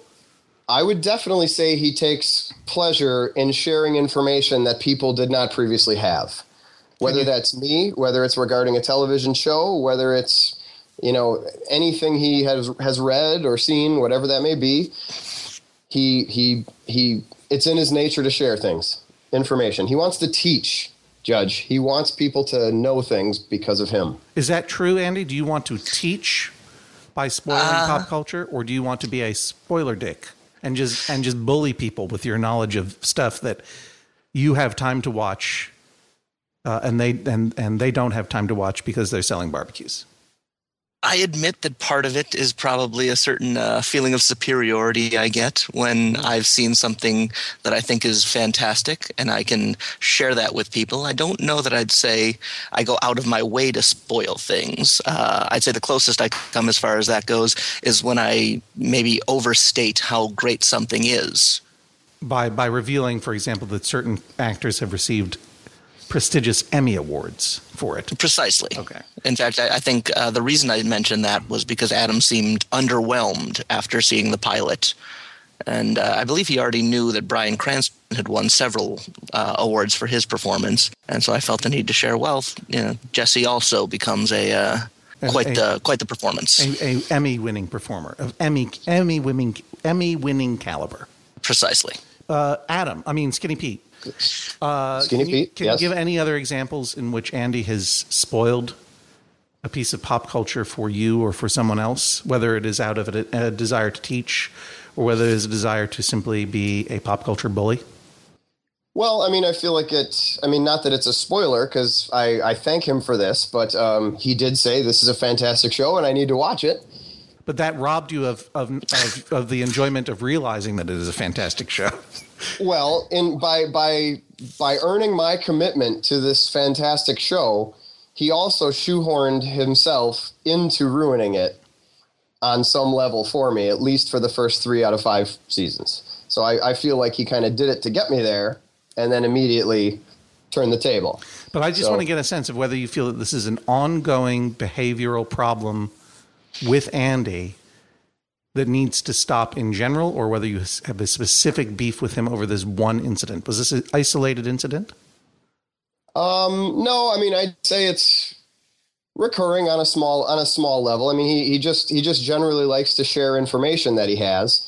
I 0.68 0.82
would 0.82 1.00
definitely 1.00 1.46
say 1.46 1.76
he 1.76 1.94
takes 1.94 2.52
pleasure 2.66 3.28
in 3.28 3.52
sharing 3.52 3.96
information 3.96 4.64
that 4.64 4.80
people 4.80 5.14
did 5.14 5.30
not 5.30 5.50
previously 5.50 5.96
have. 5.96 6.42
Whether 6.98 7.24
that's 7.24 7.56
me, 7.56 7.90
whether 7.90 8.24
it's 8.24 8.36
regarding 8.36 8.76
a 8.76 8.80
television 8.80 9.32
show, 9.32 9.76
whether 9.76 10.14
it's 10.14 10.57
you 11.02 11.12
know 11.12 11.44
anything 11.70 12.16
he 12.18 12.44
has 12.44 12.70
has 12.80 12.98
read 13.00 13.44
or 13.44 13.58
seen, 13.58 14.00
whatever 14.00 14.26
that 14.26 14.42
may 14.42 14.54
be, 14.54 14.92
he 15.88 16.24
he 16.24 16.64
he 16.86 17.24
it's 17.50 17.66
in 17.66 17.76
his 17.76 17.90
nature 17.92 18.22
to 18.22 18.30
share 18.30 18.56
things, 18.56 19.00
information. 19.32 19.86
He 19.86 19.96
wants 19.96 20.18
to 20.18 20.30
teach, 20.30 20.90
Judge. 21.22 21.56
He 21.56 21.78
wants 21.78 22.10
people 22.10 22.44
to 22.44 22.72
know 22.72 23.02
things 23.02 23.38
because 23.38 23.80
of 23.80 23.90
him. 23.90 24.18
Is 24.34 24.48
that 24.48 24.68
true, 24.68 24.98
Andy? 24.98 25.24
Do 25.24 25.34
you 25.34 25.44
want 25.44 25.66
to 25.66 25.78
teach 25.78 26.52
by 27.14 27.28
spoiling 27.28 27.62
Uh, 27.62 27.86
pop 27.86 28.08
culture, 28.08 28.46
or 28.50 28.64
do 28.64 28.72
you 28.72 28.82
want 28.82 29.00
to 29.00 29.08
be 29.08 29.22
a 29.22 29.34
spoiler 29.34 29.96
dick 29.96 30.28
and 30.62 30.76
just 30.76 31.08
and 31.10 31.24
just 31.24 31.44
bully 31.44 31.72
people 31.72 32.06
with 32.06 32.24
your 32.24 32.38
knowledge 32.38 32.76
of 32.76 32.96
stuff 33.00 33.40
that 33.40 33.60
you 34.32 34.54
have 34.54 34.76
time 34.76 35.00
to 35.02 35.10
watch, 35.10 35.72
uh, 36.64 36.80
and 36.82 37.00
they 37.00 37.10
and 37.26 37.54
and 37.58 37.80
they 37.80 37.90
don't 37.90 38.12
have 38.12 38.28
time 38.28 38.46
to 38.48 38.54
watch 38.54 38.84
because 38.84 39.10
they're 39.10 39.22
selling 39.22 39.50
barbecues? 39.50 40.04
I 41.02 41.16
admit 41.16 41.62
that 41.62 41.78
part 41.78 42.04
of 42.04 42.16
it 42.16 42.34
is 42.34 42.52
probably 42.52 43.08
a 43.08 43.14
certain 43.14 43.56
uh, 43.56 43.82
feeling 43.82 44.14
of 44.14 44.22
superiority 44.22 45.16
I 45.16 45.28
get 45.28 45.60
when 45.72 46.16
I've 46.16 46.46
seen 46.46 46.74
something 46.74 47.30
that 47.62 47.72
I 47.72 47.80
think 47.80 48.04
is 48.04 48.24
fantastic 48.24 49.12
and 49.16 49.30
I 49.30 49.44
can 49.44 49.76
share 50.00 50.34
that 50.34 50.54
with 50.54 50.72
people. 50.72 51.06
I 51.06 51.12
don't 51.12 51.40
know 51.40 51.62
that 51.62 51.72
I'd 51.72 51.92
say 51.92 52.36
I 52.72 52.82
go 52.82 52.98
out 53.00 53.16
of 53.16 53.28
my 53.28 53.44
way 53.44 53.70
to 53.70 53.80
spoil 53.80 54.34
things. 54.34 55.00
Uh, 55.06 55.46
I'd 55.52 55.62
say 55.62 55.70
the 55.70 55.80
closest 55.80 56.20
I 56.20 56.30
come 56.30 56.68
as 56.68 56.78
far 56.78 56.98
as 56.98 57.06
that 57.06 57.26
goes 57.26 57.54
is 57.84 58.02
when 58.02 58.18
I 58.18 58.60
maybe 58.74 59.20
overstate 59.28 60.00
how 60.00 60.28
great 60.28 60.64
something 60.64 61.04
is. 61.04 61.60
By 62.20 62.50
by 62.50 62.66
revealing, 62.66 63.20
for 63.20 63.32
example, 63.32 63.68
that 63.68 63.84
certain 63.84 64.18
actors 64.36 64.80
have 64.80 64.92
received 64.92 65.36
prestigious 66.08 66.64
Emmy 66.72 66.96
awards 66.96 67.60
for 67.76 67.98
it. 67.98 68.16
Precisely. 68.18 68.70
Okay. 68.76 69.00
In 69.24 69.36
fact, 69.36 69.58
I, 69.58 69.76
I 69.76 69.78
think 69.78 70.10
uh, 70.16 70.30
the 70.30 70.42
reason 70.42 70.70
I 70.70 70.82
mentioned 70.82 71.24
that 71.24 71.48
was 71.48 71.64
because 71.64 71.92
Adam 71.92 72.20
seemed 72.20 72.68
underwhelmed 72.70 73.62
after 73.70 74.00
seeing 74.00 74.30
the 74.30 74.38
pilot. 74.38 74.94
And 75.66 75.98
uh, 75.98 76.14
I 76.16 76.24
believe 76.24 76.48
he 76.48 76.58
already 76.58 76.82
knew 76.82 77.12
that 77.12 77.26
Bryan 77.28 77.56
Cranston 77.56 78.16
had 78.16 78.28
won 78.28 78.48
several 78.48 79.00
uh, 79.32 79.56
awards 79.58 79.94
for 79.94 80.06
his 80.06 80.24
performance. 80.24 80.90
And 81.08 81.22
so 81.22 81.32
I 81.32 81.40
felt 81.40 81.62
the 81.62 81.68
need 81.68 81.86
to 81.88 81.92
share 81.92 82.16
wealth. 82.16 82.54
You 82.68 82.80
know, 82.82 82.98
Jesse 83.12 83.44
also 83.44 83.86
becomes 83.86 84.32
a 84.32 84.52
uh, 84.52 84.78
quite 85.28 85.48
a- 85.48 85.54
the 85.54 85.80
quite 85.82 85.98
the 85.98 86.06
performance. 86.06 86.60
A, 86.80 86.96
a 86.98 87.02
Emmy 87.10 87.38
winning 87.38 87.66
performer 87.66 88.14
of 88.18 88.34
Emmy 88.40 88.68
Emmy 88.86 89.18
winning 89.20 89.56
Emmy 89.84 90.14
winning 90.16 90.58
caliber. 90.58 91.08
Precisely. 91.42 91.94
Uh, 92.28 92.56
Adam, 92.68 93.02
I 93.06 93.12
mean 93.12 93.32
Skinny 93.32 93.56
Pete. 93.56 93.84
Uh, 94.60 95.00
Skinny 95.00 95.24
can 95.24 95.30
you, 95.30 95.46
Pete, 95.46 95.56
Can 95.56 95.66
yes. 95.66 95.80
you 95.80 95.88
give 95.88 95.96
any 95.96 96.18
other 96.18 96.36
examples 96.36 96.96
in 96.96 97.10
which 97.10 97.32
Andy 97.32 97.62
has 97.64 97.88
spoiled 97.88 98.74
a 99.64 99.68
piece 99.68 99.92
of 99.92 100.02
pop 100.02 100.28
culture 100.28 100.64
for 100.64 100.88
you 100.88 101.20
or 101.20 101.32
for 101.32 101.48
someone 101.48 101.78
else, 101.78 102.24
whether 102.24 102.56
it 102.56 102.64
is 102.64 102.80
out 102.80 102.96
of 102.98 103.08
a, 103.08 103.26
a 103.32 103.50
desire 103.50 103.90
to 103.90 104.00
teach 104.00 104.50
or 104.94 105.04
whether 105.04 105.24
it 105.24 105.30
is 105.30 105.44
a 105.46 105.48
desire 105.48 105.86
to 105.86 106.02
simply 106.02 106.44
be 106.44 106.86
a 106.90 107.00
pop 107.00 107.24
culture 107.24 107.48
bully? 107.48 107.80
Well, 108.94 109.22
I 109.22 109.30
mean, 109.30 109.44
I 109.44 109.52
feel 109.52 109.72
like 109.72 109.92
it. 109.92 110.38
I 110.42 110.48
mean, 110.48 110.64
not 110.64 110.82
that 110.82 110.92
it's 110.92 111.06
a 111.06 111.12
spoiler 111.12 111.66
because 111.66 112.10
I, 112.12 112.40
I 112.42 112.54
thank 112.54 112.86
him 112.86 113.00
for 113.00 113.16
this, 113.16 113.46
but 113.46 113.74
um, 113.74 114.16
he 114.16 114.34
did 114.34 114.58
say 114.58 114.82
this 114.82 115.02
is 115.02 115.08
a 115.08 115.14
fantastic 115.14 115.72
show 115.72 115.96
and 115.96 116.06
I 116.06 116.12
need 116.12 116.28
to 116.28 116.36
watch 116.36 116.64
it. 116.64 116.84
But 117.48 117.56
that 117.56 117.78
robbed 117.78 118.12
you 118.12 118.26
of, 118.26 118.46
of, 118.54 118.70
of, 118.70 119.32
of 119.32 119.48
the 119.48 119.62
enjoyment 119.62 120.10
of 120.10 120.20
realizing 120.20 120.76
that 120.76 120.90
it 120.90 120.96
is 120.96 121.08
a 121.08 121.14
fantastic 121.14 121.70
show. 121.70 121.88
Well, 122.60 123.08
in 123.10 123.38
by 123.38 123.64
by 123.72 124.20
by 124.58 124.76
earning 124.82 125.16
my 125.16 125.38
commitment 125.38 126.04
to 126.04 126.20
this 126.20 126.50
fantastic 126.50 127.18
show, 127.18 127.74
he 128.12 128.30
also 128.30 128.68
shoehorned 128.68 129.44
himself 129.50 130.32
into 130.44 130.90
ruining 130.90 131.36
it 131.36 131.58
on 132.42 132.64
some 132.64 132.92
level 132.92 133.24
for 133.24 133.50
me, 133.50 133.70
at 133.70 133.80
least 133.80 134.10
for 134.10 134.20
the 134.20 134.28
first 134.28 134.62
three 134.62 134.84
out 134.84 134.92
of 134.92 135.00
five 135.00 135.38
seasons. 135.48 136.02
So 136.28 136.42
I, 136.42 136.72
I 136.72 136.74
feel 136.74 136.98
like 136.98 137.14
he 137.14 137.24
kind 137.24 137.46
of 137.46 137.56
did 137.56 137.70
it 137.70 137.80
to 137.84 137.88
get 137.90 138.10
me 138.10 138.20
there 138.20 138.60
and 138.98 139.10
then 139.10 139.24
immediately 139.24 140.00
turned 140.50 140.70
the 140.70 140.78
table. 140.78 141.22
But 141.54 141.62
I 141.62 141.70
just 141.70 141.84
So- 141.84 141.90
want 141.90 142.02
to 142.02 142.06
get 142.06 142.18
a 142.18 142.24
sense 142.24 142.50
of 142.50 142.58
whether 142.58 142.76
you 142.76 142.88
feel 142.88 143.06
that 143.06 143.18
this 143.18 143.32
is 143.32 143.46
an 143.46 143.58
ongoing 143.66 144.54
behavioral 144.54 145.28
problem 145.28 145.90
with 146.66 146.92
Andy 146.94 147.54
that 148.54 148.68
needs 148.68 149.00
to 149.02 149.12
stop 149.12 149.56
in 149.56 149.72
general, 149.72 150.10
or 150.10 150.28
whether 150.28 150.46
you 150.46 150.58
have 150.84 151.00
a 151.00 151.06
specific 151.06 151.76
beef 151.76 152.02
with 152.02 152.14
him 152.14 152.28
over 152.28 152.44
this 152.44 152.64
one 152.64 153.04
incident. 153.04 153.46
Was 153.46 153.58
this 153.58 153.72
an 153.72 153.84
isolated 153.94 154.46
incident? 154.46 154.92
Um, 156.16 156.82
no, 156.82 157.12
I 157.14 157.20
mean 157.20 157.34
I'd 157.34 157.56
say 157.62 157.86
it's 157.86 158.34
recurring 159.14 159.68
on 159.68 159.78
a 159.78 159.84
small 159.84 160.24
on 160.24 160.38
a 160.38 160.46
small 160.46 160.82
level. 160.82 161.10
I 161.10 161.14
mean 161.14 161.26
he, 161.26 161.48
he 161.48 161.58
just 161.58 161.90
he 161.90 162.02
just 162.02 162.22
generally 162.24 162.64
likes 162.64 162.94
to 162.94 163.04
share 163.04 163.36
information 163.36 163.94
that 163.96 164.08
he 164.08 164.16
has, 164.16 164.66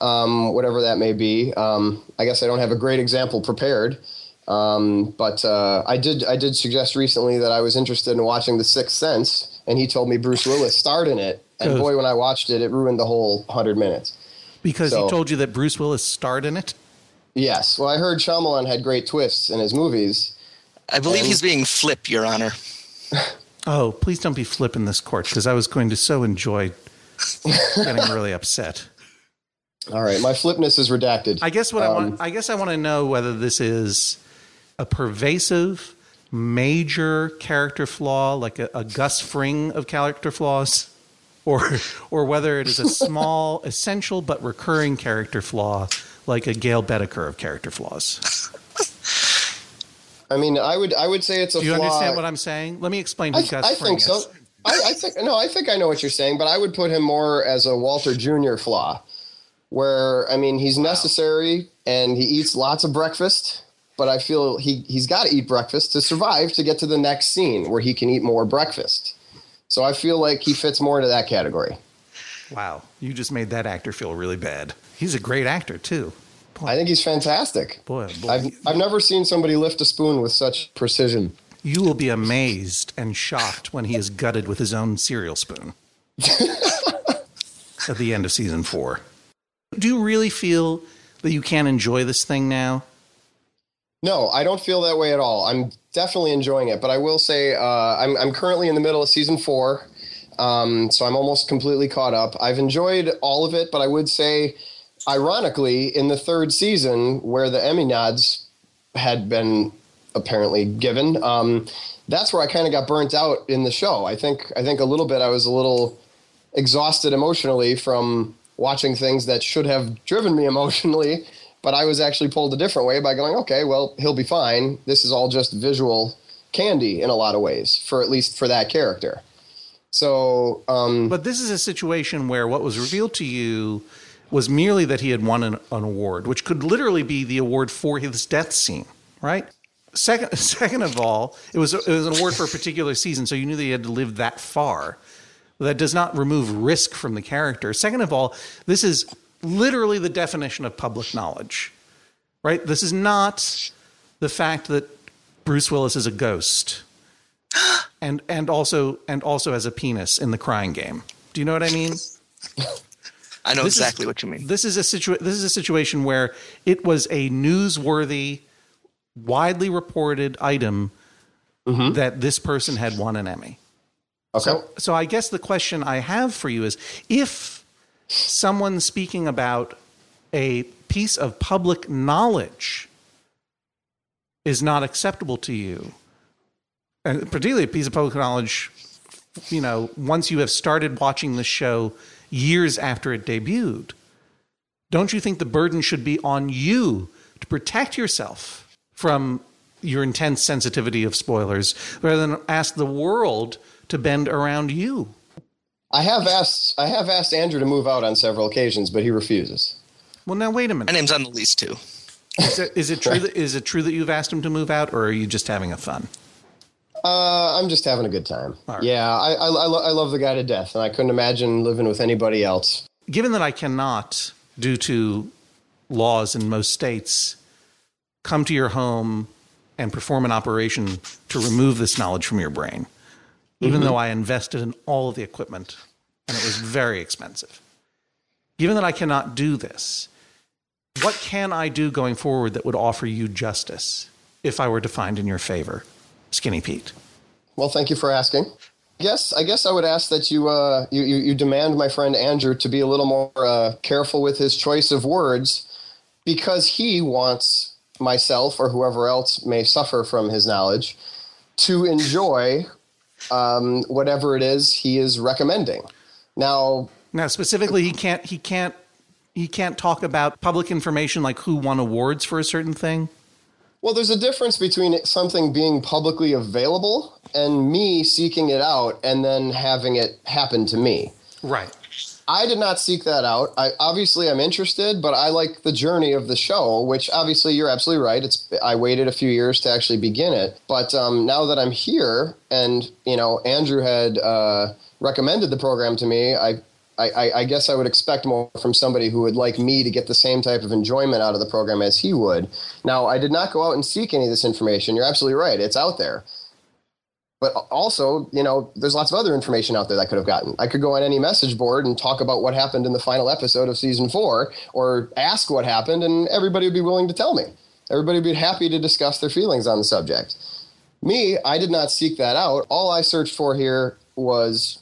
um, 0.00 0.52
whatever 0.52 0.80
that 0.82 0.98
may 0.98 1.12
be. 1.12 1.52
Um, 1.54 2.02
I 2.18 2.24
guess 2.24 2.42
I 2.42 2.46
don't 2.46 2.60
have 2.60 2.70
a 2.70 2.76
great 2.76 3.00
example 3.00 3.40
prepared, 3.40 3.98
um, 4.46 5.14
but 5.18 5.44
uh, 5.44 5.82
I 5.86 5.96
did 5.96 6.24
I 6.24 6.36
did 6.36 6.54
suggest 6.54 6.94
recently 6.94 7.38
that 7.38 7.50
I 7.50 7.60
was 7.60 7.76
interested 7.76 8.12
in 8.12 8.22
watching 8.22 8.58
The 8.58 8.64
Sixth 8.64 8.94
Sense, 8.94 9.51
and 9.66 9.78
he 9.78 9.86
told 9.86 10.08
me 10.08 10.16
Bruce 10.16 10.46
Willis 10.46 10.76
starred 10.76 11.08
in 11.08 11.18
it, 11.18 11.44
and 11.60 11.78
boy, 11.78 11.96
when 11.96 12.06
I 12.06 12.14
watched 12.14 12.50
it, 12.50 12.60
it 12.62 12.70
ruined 12.70 12.98
the 12.98 13.06
whole 13.06 13.44
hundred 13.48 13.76
minutes. 13.78 14.16
Because 14.62 14.92
he 14.92 15.08
told 15.08 15.30
you 15.30 15.36
that 15.38 15.52
Bruce 15.52 15.78
Willis 15.78 16.04
starred 16.04 16.44
in 16.44 16.56
it? 16.56 16.74
Yes, 17.34 17.78
well, 17.78 17.88
I 17.88 17.96
heard 17.98 18.18
Shyamalan 18.18 18.66
had 18.66 18.82
great 18.84 19.06
twists 19.06 19.50
in 19.50 19.58
his 19.58 19.72
movies. 19.74 20.34
I 20.92 20.98
believe 20.98 21.20
And- 21.20 21.28
he's 21.28 21.40
being 21.42 21.64
flip, 21.64 22.08
Your 22.08 22.24
Honor. 22.26 22.52
Oh, 23.64 23.92
please 23.92 24.18
don't 24.18 24.34
be 24.34 24.42
flipping 24.42 24.86
this 24.86 24.98
court 25.00 25.28
because 25.28 25.46
I 25.46 25.52
was 25.52 25.68
going 25.68 25.88
to 25.90 25.96
so 25.96 26.24
enjoy 26.24 26.72
getting 27.76 28.12
really 28.12 28.32
upset. 28.32 28.88
All 29.92 30.02
right, 30.02 30.20
my 30.20 30.32
flipness 30.32 30.80
is 30.80 30.90
redacted. 30.90 31.38
I 31.42 31.50
guess 31.50 31.72
what 31.72 31.84
I 31.84 31.86
Um, 31.86 31.94
want 31.94 32.20
I 32.20 32.30
guess 32.30 32.50
I 32.50 32.56
want 32.56 32.70
to 32.70 32.76
know 32.76 33.06
whether 33.06 33.32
this 33.32 33.60
is 33.60 34.18
a 34.80 34.84
pervasive 34.86 35.94
major 36.32 37.28
character 37.38 37.86
flaw 37.86 38.34
like 38.34 38.58
a, 38.58 38.68
a 38.74 38.82
Gus 38.84 39.20
Fring 39.20 39.70
of 39.72 39.86
character 39.86 40.30
flaws 40.30 40.88
or 41.44 41.60
or 42.10 42.24
whether 42.24 42.58
it 42.60 42.66
is 42.66 42.78
a 42.78 42.88
small 42.88 43.62
essential 43.64 44.22
but 44.22 44.42
recurring 44.42 44.96
character 44.96 45.42
flaw 45.42 45.88
like 46.26 46.46
a 46.46 46.54
Gale 46.54 46.82
Boetticher 46.82 47.28
of 47.28 47.36
character 47.36 47.70
flaws. 47.70 48.50
I 50.30 50.36
mean, 50.38 50.56
I 50.58 50.76
would 50.76 50.94
I 50.94 51.06
would 51.06 51.22
say 51.22 51.42
it's 51.42 51.54
a 51.54 51.60
Do 51.60 51.66
you 51.66 51.74
flaw. 51.74 51.84
understand 51.84 52.16
what 52.16 52.24
I'm 52.24 52.36
saying? 52.36 52.80
Let 52.80 52.90
me 52.90 52.98
explain 52.98 53.34
who 53.34 53.40
I, 53.40 53.42
Gus 53.46 53.64
I 53.66 53.74
Fring 53.74 53.98
think 53.98 53.98
is. 53.98 54.06
so. 54.06 54.22
I, 54.64 54.80
I 54.86 54.92
think 54.94 55.14
no, 55.22 55.36
I 55.36 55.48
think 55.48 55.68
I 55.68 55.76
know 55.76 55.88
what 55.88 56.02
you're 56.02 56.10
saying, 56.10 56.38
but 56.38 56.46
I 56.46 56.56
would 56.56 56.72
put 56.72 56.90
him 56.90 57.02
more 57.02 57.44
as 57.44 57.66
a 57.66 57.76
Walter 57.76 58.14
Jr. 58.14 58.56
flaw, 58.56 59.02
where 59.68 60.30
I 60.30 60.36
mean 60.38 60.58
he's 60.58 60.78
necessary 60.78 61.68
and 61.84 62.16
he 62.16 62.22
eats 62.24 62.54
lots 62.54 62.84
of 62.84 62.92
breakfast, 62.92 63.64
but 63.96 64.08
I 64.08 64.18
feel 64.18 64.58
he 64.58 64.84
he's 64.88 65.06
got 65.06 65.26
to 65.26 65.34
eat 65.34 65.48
breakfast 65.48 65.92
to 65.92 66.00
survive 66.00 66.52
to 66.52 66.62
get 66.62 66.78
to 66.78 66.86
the 66.86 66.98
next 66.98 67.28
scene 67.28 67.70
where 67.70 67.80
he 67.80 67.94
can 67.94 68.08
eat 68.08 68.22
more 68.22 68.44
breakfast. 68.44 69.16
So 69.68 69.82
I 69.82 69.92
feel 69.92 70.18
like 70.18 70.42
he 70.42 70.52
fits 70.52 70.80
more 70.80 70.98
into 70.98 71.08
that 71.08 71.28
category. 71.28 71.78
Wow, 72.50 72.82
you 73.00 73.14
just 73.14 73.32
made 73.32 73.50
that 73.50 73.66
actor 73.66 73.92
feel 73.92 74.14
really 74.14 74.36
bad. 74.36 74.74
He's 74.96 75.14
a 75.14 75.20
great 75.20 75.46
actor 75.46 75.78
too. 75.78 76.12
I 76.62 76.76
think 76.76 76.88
he's 76.88 77.02
fantastic. 77.02 77.80
Boy, 77.86 78.08
boy. 78.20 78.28
I've 78.28 78.46
I've 78.66 78.76
never 78.76 79.00
seen 79.00 79.24
somebody 79.24 79.56
lift 79.56 79.80
a 79.80 79.84
spoon 79.84 80.20
with 80.20 80.32
such 80.32 80.72
precision. 80.74 81.32
You 81.62 81.82
will 81.82 81.94
be 81.94 82.08
amazed 82.08 82.92
and 82.96 83.16
shocked 83.16 83.72
when 83.72 83.84
he 83.84 83.94
is 83.94 84.10
gutted 84.10 84.48
with 84.48 84.58
his 84.58 84.74
own 84.74 84.96
cereal 84.96 85.36
spoon 85.36 85.74
at 87.88 87.96
the 87.96 88.12
end 88.12 88.24
of 88.24 88.32
season 88.32 88.64
four. 88.64 89.00
Do 89.78 89.88
you 89.88 90.02
really 90.02 90.28
feel 90.28 90.82
that 91.22 91.32
you 91.32 91.40
can't 91.40 91.68
enjoy 91.68 92.04
this 92.04 92.24
thing 92.24 92.48
now? 92.48 92.82
No, 94.02 94.28
I 94.28 94.42
don't 94.42 94.60
feel 94.60 94.80
that 94.82 94.98
way 94.98 95.12
at 95.12 95.20
all. 95.20 95.46
I'm 95.46 95.70
definitely 95.92 96.32
enjoying 96.32 96.68
it, 96.68 96.80
but 96.80 96.90
I 96.90 96.98
will 96.98 97.18
say 97.18 97.54
uh, 97.54 97.96
I'm, 97.96 98.16
I'm 98.16 98.32
currently 98.32 98.68
in 98.68 98.74
the 98.74 98.80
middle 98.80 99.02
of 99.02 99.08
season 99.08 99.38
four, 99.38 99.86
um, 100.38 100.90
so 100.90 101.06
I'm 101.06 101.14
almost 101.14 101.48
completely 101.48 101.88
caught 101.88 102.14
up. 102.14 102.34
I've 102.40 102.58
enjoyed 102.58 103.12
all 103.20 103.44
of 103.44 103.54
it, 103.54 103.68
but 103.70 103.80
I 103.80 103.86
would 103.86 104.08
say, 104.08 104.56
ironically, 105.08 105.86
in 105.86 106.08
the 106.08 106.16
third 106.16 106.52
season, 106.52 107.22
where 107.22 107.48
the 107.48 107.64
Emmy 107.64 107.84
nods 107.84 108.46
had 108.96 109.28
been 109.28 109.72
apparently 110.16 110.64
given, 110.64 111.22
um, 111.22 111.66
that's 112.08 112.32
where 112.32 112.42
I 112.42 112.46
kind 112.50 112.66
of 112.66 112.72
got 112.72 112.88
burnt 112.88 113.14
out 113.14 113.38
in 113.48 113.62
the 113.62 113.70
show. 113.70 114.04
I 114.04 114.16
think 114.16 114.52
I 114.56 114.62
think 114.64 114.80
a 114.80 114.84
little 114.84 115.06
bit. 115.06 115.22
I 115.22 115.28
was 115.28 115.46
a 115.46 115.50
little 115.50 115.98
exhausted 116.54 117.12
emotionally 117.12 117.76
from 117.76 118.34
watching 118.56 118.94
things 118.96 119.26
that 119.26 119.42
should 119.42 119.66
have 119.66 120.04
driven 120.04 120.34
me 120.34 120.44
emotionally, 120.54 121.24
but 121.62 121.74
I 121.74 121.84
was 121.84 122.00
actually 122.00 122.30
pulled 122.30 122.52
a 122.52 122.56
different 122.56 122.86
way 122.86 123.00
by 123.00 123.14
going, 123.14 123.34
okay, 123.36 123.64
well, 123.64 123.94
he'll 123.98 124.16
be 124.16 124.24
fine. 124.24 124.78
This 124.84 125.04
is 125.04 125.12
all 125.12 125.28
just 125.28 125.52
visual 125.52 126.16
candy 126.50 127.02
in 127.02 127.08
a 127.08 127.14
lot 127.14 127.34
of 127.34 127.40
ways, 127.40 127.76
for 127.86 128.02
at 128.02 128.10
least 128.10 128.36
for 128.36 128.48
that 128.48 128.68
character. 128.68 129.22
So, 129.90 130.62
um, 130.68 131.08
But 131.08 131.24
this 131.24 131.40
is 131.40 131.50
a 131.50 131.58
situation 131.58 132.26
where 132.28 132.48
what 132.48 132.62
was 132.62 132.78
revealed 132.78 133.14
to 133.14 133.24
you 133.24 133.84
was 134.30 134.48
merely 134.48 134.84
that 134.86 135.02
he 135.02 135.10
had 135.10 135.24
won 135.24 135.42
an, 135.42 135.54
an 135.70 135.84
award, 135.84 136.26
which 136.26 136.44
could 136.44 136.64
literally 136.64 137.02
be 137.02 137.22
the 137.22 137.38
award 137.38 137.70
for 137.70 137.98
his 137.98 138.24
death 138.24 138.52
scene, 138.52 138.86
right? 139.20 139.46
Second, 139.94 140.36
second 140.38 140.82
of 140.82 140.98
all, 140.98 141.36
it 141.52 141.58
was 141.58 141.74
it 141.74 141.86
was 141.86 142.06
an 142.06 142.16
award 142.16 142.34
for 142.34 142.44
a 142.44 142.48
particular 142.48 142.94
season, 142.94 143.26
so 143.26 143.34
you 143.34 143.46
knew 143.46 143.56
that 143.56 143.62
he 143.62 143.70
had 143.70 143.82
to 143.84 143.92
live 143.92 144.16
that 144.16 144.40
far. 144.40 144.98
That 145.58 145.76
does 145.76 145.94
not 145.94 146.16
remove 146.16 146.50
risk 146.50 146.92
from 146.92 147.14
the 147.14 147.22
character. 147.22 147.72
Second 147.72 148.00
of 148.00 148.12
all, 148.12 148.34
this 148.66 148.82
is 148.82 149.04
literally 149.42 149.98
the 149.98 150.08
definition 150.08 150.64
of 150.64 150.76
public 150.76 151.14
knowledge, 151.14 151.72
right? 152.42 152.64
This 152.64 152.82
is 152.82 152.92
not 152.92 153.70
the 154.20 154.28
fact 154.28 154.68
that 154.68 154.88
Bruce 155.44 155.70
Willis 155.70 155.96
is 155.96 156.06
a 156.06 156.10
ghost, 156.10 156.82
and 158.00 158.22
and 158.28 158.48
also 158.48 158.98
and 159.08 159.22
also 159.22 159.52
has 159.52 159.66
a 159.66 159.70
penis 159.72 160.18
in 160.18 160.30
the 160.30 160.38
crying 160.38 160.72
game. 160.72 161.02
Do 161.32 161.40
you 161.40 161.44
know 161.44 161.52
what 161.52 161.62
I 161.62 161.70
mean? 161.70 161.94
I 163.44 163.54
know 163.54 163.64
This 163.64 163.74
is- 163.74 163.80
exactly 163.80 164.06
what 164.06 164.22
you 164.22 164.28
mean. 164.28 164.46
This 164.46 164.64
is 164.64 164.76
a 164.76 164.80
situa- 164.80 165.18
This 165.18 165.34
is 165.34 165.42
a 165.44 165.48
situation 165.48 166.04
where 166.04 166.32
it 166.64 166.84
was 166.84 167.08
a 167.10 167.28
newsworthy, 167.30 168.40
widely 169.16 169.68
reported 169.68 170.36
item 170.40 170.92
mm-hmm. 171.66 171.94
that 171.94 172.20
this 172.20 172.38
person 172.38 172.76
had 172.76 172.96
won 172.98 173.16
an 173.16 173.26
Emmy. 173.26 173.58
okay. 174.34 174.44
So, 174.44 174.64
so 174.78 174.94
I 174.94 175.06
guess 175.06 175.28
the 175.28 175.40
question 175.40 175.82
I 175.82 175.96
have 175.96 176.32
for 176.32 176.48
you 176.48 176.62
is 176.62 176.78
if 177.08 177.61
someone 178.12 178.80
speaking 178.80 179.26
about 179.26 179.78
a 180.32 180.64
piece 180.88 181.16
of 181.16 181.38
public 181.38 181.88
knowledge 181.88 182.88
is 184.44 184.62
not 184.62 184.82
acceptable 184.82 185.36
to 185.38 185.52
you, 185.52 185.92
and 187.04 187.30
particularly 187.30 187.64
a 187.64 187.68
piece 187.68 187.86
of 187.86 187.92
public 187.92 188.14
knowledge, 188.14 188.70
you 189.48 189.60
know, 189.60 189.90
once 189.96 190.30
you 190.30 190.38
have 190.40 190.50
started 190.50 191.00
watching 191.00 191.36
the 191.36 191.44
show 191.44 191.92
years 192.30 192.78
after 192.78 193.12
it 193.12 193.24
debuted, 193.24 193.92
don't 194.90 195.12
you 195.12 195.20
think 195.20 195.38
the 195.38 195.44
burden 195.44 195.80
should 195.80 196.04
be 196.04 196.18
on 196.20 196.48
you 196.48 197.08
to 197.40 197.46
protect 197.46 197.96
yourself 197.96 198.76
from 198.92 199.40
your 199.80 200.02
intense 200.02 200.42
sensitivity 200.42 201.02
of 201.02 201.16
spoilers 201.16 201.74
rather 202.02 202.26
than 202.26 202.40
ask 202.48 202.74
the 202.74 202.86
world 202.86 203.58
to 203.88 203.98
bend 203.98 204.28
around 204.28 204.70
you? 204.70 205.14
I 205.92 206.02
have 206.02 206.26
asked 206.26 206.74
I 206.78 206.86
have 206.86 207.08
asked 207.08 207.34
Andrew 207.34 207.60
to 207.60 207.66
move 207.66 207.86
out 207.86 208.04
on 208.04 208.16
several 208.16 208.46
occasions, 208.46 208.90
but 208.90 209.02
he 209.02 209.10
refuses. 209.10 209.76
Well, 210.26 210.36
now 210.36 210.50
wait 210.50 210.70
a 210.70 210.74
minute. 210.74 210.92
My 210.92 210.98
name's 210.98 211.12
on 211.12 211.24
the 211.24 211.30
lease 211.30 211.54
too. 211.54 211.76
Is 212.38 212.58
it, 212.58 212.72
is 212.74 212.90
it 212.90 213.02
true 213.02 213.18
that 213.18 213.36
is 213.36 213.54
it 213.54 213.64
true 213.64 213.82
that 213.82 213.92
you've 213.92 214.08
asked 214.08 214.32
him 214.32 214.40
to 214.42 214.50
move 214.50 214.70
out, 214.70 214.92
or 214.94 215.04
are 215.04 215.12
you 215.12 215.26
just 215.26 215.48
having 215.48 215.72
a 215.72 215.76
fun? 215.76 216.08
Uh, 217.04 217.58
I'm 217.58 217.68
just 217.68 217.84
having 217.84 218.06
a 218.06 218.08
good 218.08 218.24
time. 218.24 218.54
All 218.68 218.76
right. 218.76 218.84
Yeah, 218.84 219.06
I, 219.08 219.32
I, 219.32 219.46
I, 219.46 219.66
lo- 219.66 219.82
I 219.82 219.90
love 219.90 220.12
the 220.12 220.20
guy 220.20 220.34
to 220.36 220.44
death, 220.44 220.74
and 220.76 220.82
I 220.82 220.88
couldn't 220.88 221.10
imagine 221.10 221.64
living 221.64 221.88
with 221.88 222.00
anybody 222.00 222.44
else. 222.44 222.86
Given 223.10 223.32
that 223.32 223.42
I 223.42 223.50
cannot, 223.50 224.32
due 224.56 224.76
to 224.78 225.30
laws 225.90 226.36
in 226.36 226.48
most 226.48 226.72
states, 226.72 227.36
come 228.22 228.44
to 228.44 228.54
your 228.54 228.68
home 228.68 229.26
and 229.78 229.92
perform 229.92 230.24
an 230.24 230.30
operation 230.30 231.00
to 231.28 231.40
remove 231.40 231.78
this 231.78 231.98
knowledge 231.98 232.24
from 232.24 232.38
your 232.38 232.50
brain, 232.50 232.86
even 233.62 233.80
though 233.80 233.96
I 233.96 234.08
invested 234.08 234.60
in 234.60 234.74
all 234.86 235.08
of 235.08 235.14
the 235.14 235.22
equipment 235.22 235.76
and 236.28 236.36
it 236.36 236.44
was 236.44 236.56
very 236.56 237.00
expensive. 237.00 237.60
Given 238.58 238.74
that 238.76 238.84
I 238.84 238.92
cannot 238.92 239.34
do 239.34 239.56
this, 239.56 240.08
what 241.00 241.14
can 241.14 241.52
I 241.52 241.68
do 241.68 241.90
going 241.90 242.14
forward 242.14 242.54
that 242.54 242.64
would 242.64 242.74
offer 242.74 243.06
you 243.06 243.28
justice 243.28 244.10
if 244.42 244.60
I 244.60 244.68
were 244.68 244.80
to 244.80 244.88
find 244.88 245.18
in 245.18 245.26
your 245.26 245.38
favor, 245.38 245.84
Skinny 246.30 246.60
Pete? 246.60 246.92
Well, 247.56 247.68
thank 247.68 247.88
you 247.88 247.96
for 247.96 248.10
asking. 248.10 248.46
Yes, 248.98 249.32
I 249.32 249.42
guess 249.42 249.64
I 249.64 249.72
would 249.72 249.84
ask 249.84 250.10
that 250.10 250.30
you, 250.30 250.48
uh, 250.48 250.86
you, 250.90 251.02
you, 251.02 251.16
you 251.16 251.34
demand 251.34 251.76
my 251.76 251.88
friend 251.88 252.14
Andrew 252.14 252.54
to 252.54 252.68
be 252.68 252.80
a 252.80 252.86
little 252.86 253.06
more 253.06 253.32
uh, 253.36 253.74
careful 253.82 254.22
with 254.22 254.38
his 254.38 254.56
choice 254.56 254.90
of 254.90 255.04
words 255.04 255.66
because 256.24 256.66
he 256.66 257.00
wants 257.00 257.74
myself 257.98 258.58
or 258.58 258.68
whoever 258.68 259.08
else 259.08 259.44
may 259.44 259.64
suffer 259.64 260.04
from 260.04 260.28
his 260.28 260.46
knowledge 260.46 260.96
to 261.56 261.84
enjoy 261.84 262.64
um, 263.30 263.82
whatever 263.84 264.36
it 264.36 264.42
is 264.42 264.72
he 264.72 264.98
is 264.98 265.18
recommending. 265.18 265.82
Now, 266.36 266.88
Now, 267.12 267.26
specifically, 267.26 267.82
he 267.82 267.92
can't 267.92 268.24
he 268.24 268.38
can't 268.38 268.74
he 269.34 269.48
can't 269.48 269.78
talk 269.78 270.02
about 270.02 270.40
public 270.40 270.70
information 270.70 271.22
like 271.22 271.38
who 271.40 271.56
won 271.56 271.78
awards 271.78 272.24
for 272.24 272.38
a 272.38 272.44
certain 272.44 272.72
thing. 272.72 273.08
Well, 273.80 273.94
there's 273.94 274.10
a 274.10 274.18
difference 274.18 274.58
between 274.58 275.04
something 275.04 275.52
being 275.52 275.82
publicly 275.82 276.32
available 276.32 277.18
and 277.34 277.70
me 277.70 278.04
seeking 278.04 278.48
it 278.48 278.60
out 278.60 279.00
and 279.02 279.24
then 279.24 279.50
having 279.50 279.96
it 279.96 280.20
happen 280.24 280.66
to 280.66 280.76
me. 280.76 281.12
Right. 281.42 281.76
I 282.28 282.46
did 282.46 282.58
not 282.58 282.78
seek 282.78 283.04
that 283.04 283.24
out. 283.24 283.50
I 283.56 283.70
obviously 283.80 284.30
I'm 284.30 284.40
interested, 284.40 285.02
but 285.02 285.12
I 285.14 285.28
like 285.28 285.62
the 285.62 285.72
journey 285.72 286.12
of 286.12 286.28
the 286.28 286.36
show, 286.36 286.82
which 286.82 287.10
obviously 287.12 287.54
you're 287.54 287.68
absolutely 287.68 288.04
right. 288.04 288.22
It's 288.22 288.48
I 288.62 288.76
waited 288.76 289.08
a 289.08 289.12
few 289.12 289.28
years 289.28 289.60
to 289.60 289.70
actually 289.70 289.98
begin 289.98 290.32
it, 290.32 290.60
but 290.68 290.94
um, 290.94 291.26
now 291.26 291.44
that 291.46 291.58
I'm 291.58 291.72
here, 291.72 292.34
and 292.50 292.88
you 293.04 293.16
know 293.16 293.40
Andrew 293.40 293.82
had 293.82 294.18
uh, 294.18 294.74
recommended 295.00 295.50
the 295.50 295.56
program 295.56 295.96
to 295.96 296.06
me, 296.06 296.34
I, 296.34 296.54
I 296.98 297.32
I 297.32 297.44
guess 297.44 297.68
I 297.68 297.74
would 297.74 297.86
expect 297.86 298.24
more 298.24 298.50
from 298.60 298.72
somebody 298.72 299.10
who 299.10 299.22
would 299.22 299.36
like 299.36 299.58
me 299.58 299.82
to 299.82 299.90
get 299.90 300.06
the 300.06 300.14
same 300.14 300.42
type 300.42 300.62
of 300.62 300.70
enjoyment 300.70 301.22
out 301.22 301.34
of 301.34 301.40
the 301.40 301.50
program 301.50 301.82
as 301.82 301.98
he 301.98 302.14
would. 302.14 302.48
Now 302.84 303.06
I 303.06 303.18
did 303.18 303.32
not 303.32 303.52
go 303.52 303.66
out 303.66 303.72
and 303.72 303.84
seek 303.84 304.14
any 304.14 304.24
of 304.24 304.30
this 304.30 304.44
information. 304.44 304.94
You're 304.94 305.08
absolutely 305.08 305.34
right. 305.34 305.58
It's 305.58 305.76
out 305.76 305.98
there. 305.98 306.24
But 307.42 307.54
also, 307.72 308.30
you 308.32 308.44
know, 308.44 308.70
there's 308.76 308.94
lots 308.94 309.10
of 309.10 309.18
other 309.18 309.34
information 309.34 309.74
out 309.74 309.88
there 309.88 309.96
that 309.96 310.04
I 310.04 310.06
could 310.06 310.16
have 310.16 310.26
gotten. 310.28 310.54
I 310.60 310.68
could 310.68 310.80
go 310.80 310.92
on 310.94 311.02
any 311.02 311.18
message 311.18 311.58
board 311.58 311.84
and 311.84 311.98
talk 311.98 312.20
about 312.20 312.40
what 312.40 312.54
happened 312.54 312.86
in 312.86 312.92
the 312.92 313.00
final 313.00 313.28
episode 313.28 313.68
of 313.68 313.76
season 313.76 314.08
four, 314.08 314.52
or 314.72 315.10
ask 315.16 315.50
what 315.50 315.64
happened, 315.64 316.04
and 316.04 316.28
everybody 316.28 316.66
would 316.66 316.72
be 316.72 316.80
willing 316.80 317.08
to 317.08 317.14
tell 317.14 317.34
me. 317.34 317.46
Everybody 317.90 318.18
would 318.18 318.24
be 318.24 318.34
happy 318.34 318.68
to 318.68 318.78
discuss 318.78 319.18
their 319.18 319.28
feelings 319.28 319.66
on 319.66 319.78
the 319.78 319.82
subject. 319.82 320.36
Me, 321.02 321.36
I 321.44 321.58
did 321.58 321.68
not 321.72 321.90
seek 321.90 322.16
that 322.18 322.36
out. 322.36 322.64
All 322.68 322.92
I 322.92 323.00
searched 323.00 323.34
for 323.34 323.56
here 323.56 323.96
was 324.14 324.78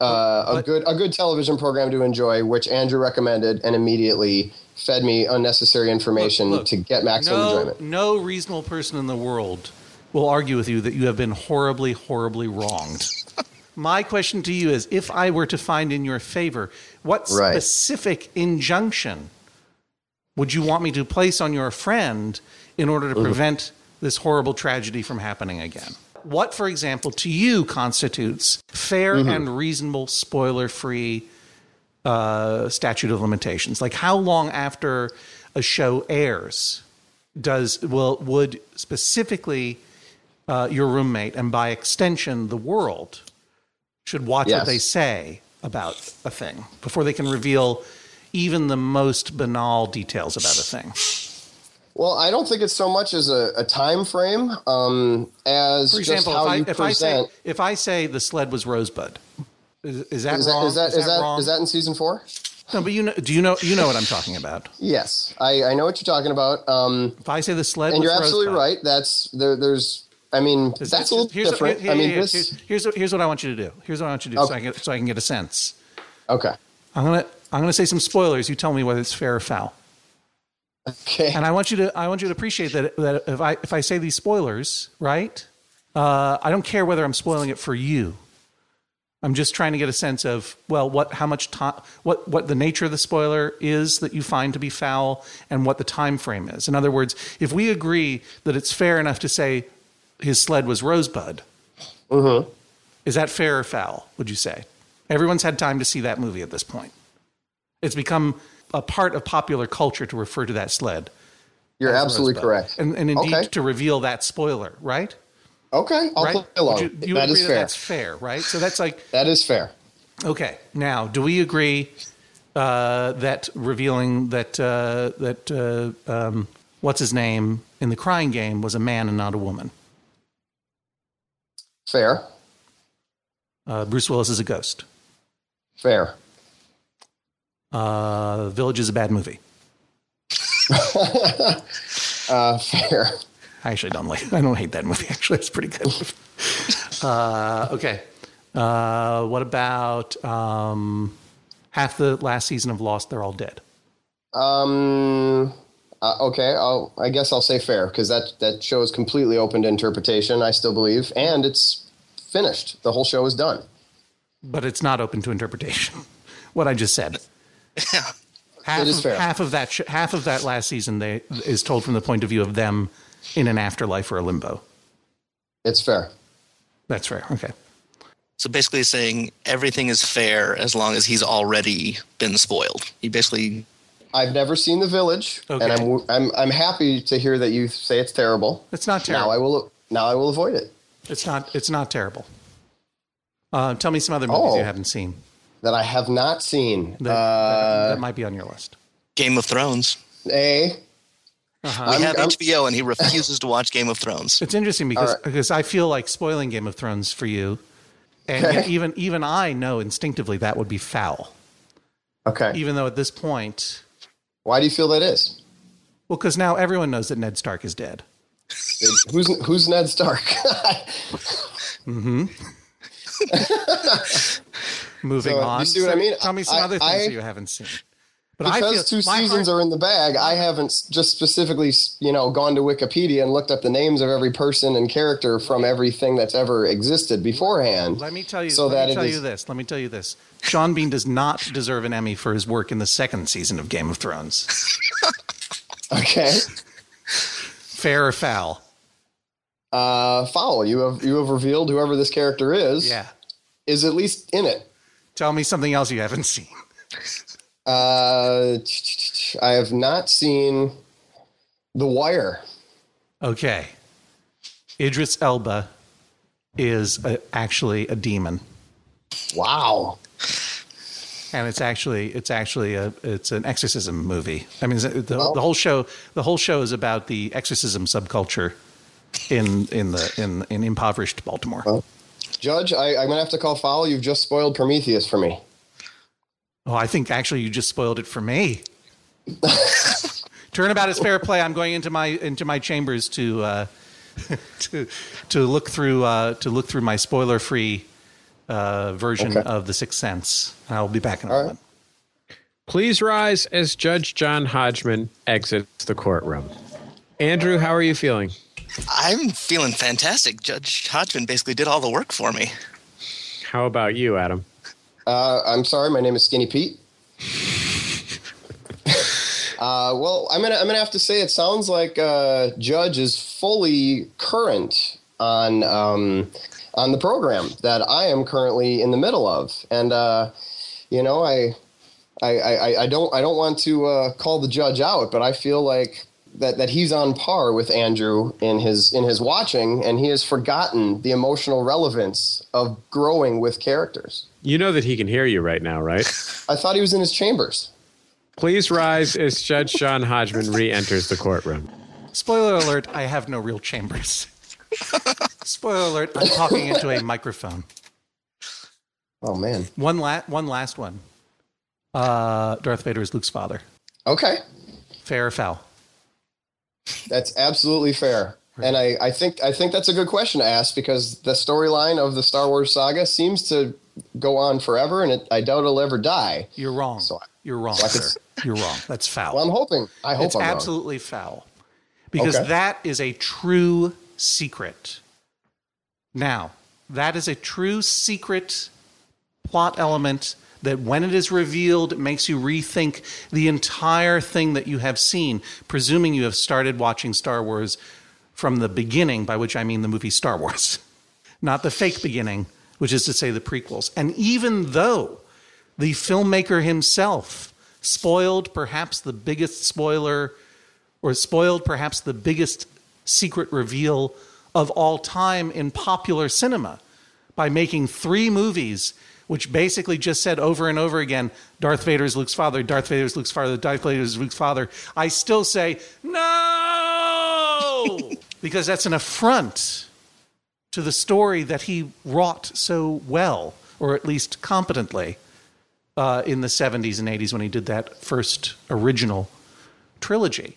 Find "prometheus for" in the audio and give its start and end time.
284.54-285.18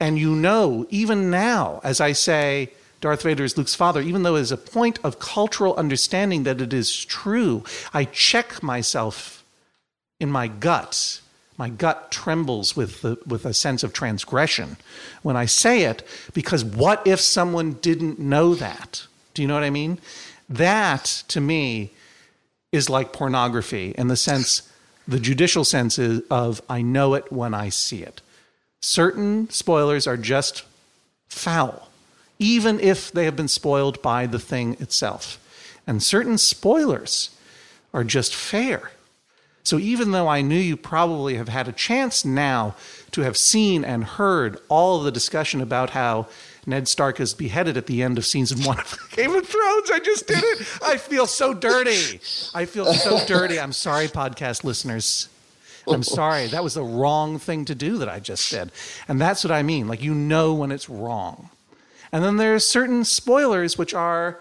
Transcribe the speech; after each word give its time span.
And 0.00 0.18
you 0.18 0.34
know, 0.34 0.86
even 0.90 1.30
now, 1.30 1.80
as 1.82 2.00
I 2.00 2.12
say, 2.12 2.70
Darth 3.00 3.22
Vader 3.22 3.44
is 3.44 3.56
Luke's 3.56 3.74
father, 3.74 4.00
even 4.00 4.22
though 4.22 4.34
as 4.34 4.50
a 4.50 4.56
point 4.56 4.98
of 5.04 5.18
cultural 5.18 5.76
understanding 5.76 6.42
that 6.42 6.60
it 6.60 6.72
is 6.72 7.04
true, 7.04 7.62
I 7.94 8.04
check 8.04 8.62
myself 8.62 9.44
in 10.18 10.30
my 10.30 10.48
gut. 10.48 11.20
My 11.56 11.68
gut 11.68 12.12
trembles 12.12 12.76
with, 12.76 13.02
the, 13.02 13.18
with 13.26 13.44
a 13.44 13.52
sense 13.52 13.82
of 13.82 13.92
transgression 13.92 14.76
when 15.22 15.36
I 15.36 15.46
say 15.46 15.82
it, 15.82 16.06
because 16.32 16.64
what 16.64 17.04
if 17.04 17.20
someone 17.20 17.72
didn't 17.74 18.20
know 18.20 18.54
that? 18.54 19.06
Do 19.34 19.42
you 19.42 19.48
know 19.48 19.54
what 19.54 19.64
I 19.64 19.70
mean? 19.70 19.98
That, 20.48 21.24
to 21.28 21.40
me, 21.40 21.90
is 22.70 22.88
like 22.88 23.12
pornography 23.12 23.94
in 23.96 24.08
the 24.08 24.16
sense, 24.16 24.70
the 25.06 25.18
judicial 25.18 25.64
sense 25.64 25.98
is 25.98 26.22
of 26.30 26.60
I 26.68 26.82
know 26.82 27.14
it 27.14 27.32
when 27.32 27.54
I 27.54 27.70
see 27.70 28.02
it. 28.02 28.20
Certain 28.80 29.50
spoilers 29.50 30.06
are 30.06 30.16
just 30.16 30.64
foul, 31.28 31.88
even 32.38 32.78
if 32.80 33.10
they 33.12 33.24
have 33.24 33.36
been 33.36 33.48
spoiled 33.48 34.00
by 34.02 34.26
the 34.26 34.38
thing 34.38 34.76
itself. 34.80 35.38
And 35.86 36.02
certain 36.02 36.38
spoilers 36.38 37.30
are 37.92 38.04
just 38.04 38.34
fair. 38.34 38.92
So 39.64 39.78
even 39.78 40.12
though 40.12 40.28
I 40.28 40.40
knew 40.40 40.58
you 40.58 40.76
probably 40.76 41.34
have 41.34 41.48
had 41.48 41.68
a 41.68 41.72
chance 41.72 42.24
now 42.24 42.74
to 43.10 43.22
have 43.22 43.36
seen 43.36 43.84
and 43.84 44.04
heard 44.04 44.58
all 44.68 45.00
the 45.00 45.12
discussion 45.12 45.60
about 45.60 45.90
how 45.90 46.26
Ned 46.66 46.88
Stark 46.88 47.20
is 47.20 47.34
beheaded 47.34 47.76
at 47.76 47.86
the 47.86 48.02
end 48.02 48.18
of 48.18 48.26
season 48.26 48.62
one 48.64 48.78
of 48.78 49.08
Game 49.16 49.34
of 49.34 49.46
Thrones, 49.46 49.90
I 49.90 49.98
just 49.98 50.26
did 50.26 50.42
it. 50.42 50.66
I 50.82 50.96
feel 50.96 51.26
so 51.26 51.54
dirty. 51.54 52.20
I 52.54 52.64
feel 52.66 52.92
so 52.92 53.24
dirty. 53.26 53.58
I'm 53.58 53.72
sorry, 53.72 54.06
podcast 54.08 54.64
listeners. 54.64 55.28
I'm 55.86 56.02
sorry. 56.02 56.46
That 56.48 56.62
was 56.62 56.74
the 56.74 56.84
wrong 56.84 57.38
thing 57.38 57.64
to 57.66 57.74
do 57.74 57.98
that 57.98 58.08
I 58.08 58.20
just 58.20 58.50
did. 58.50 58.70
And 59.06 59.20
that's 59.20 59.44
what 59.44 59.50
I 59.50 59.62
mean. 59.62 59.88
Like, 59.88 60.02
you 60.02 60.14
know 60.14 60.54
when 60.54 60.70
it's 60.70 60.88
wrong. 60.88 61.50
And 62.12 62.24
then 62.24 62.36
there's 62.36 62.66
certain 62.66 63.04
spoilers 63.04 63.76
which 63.76 63.94
are 63.94 64.40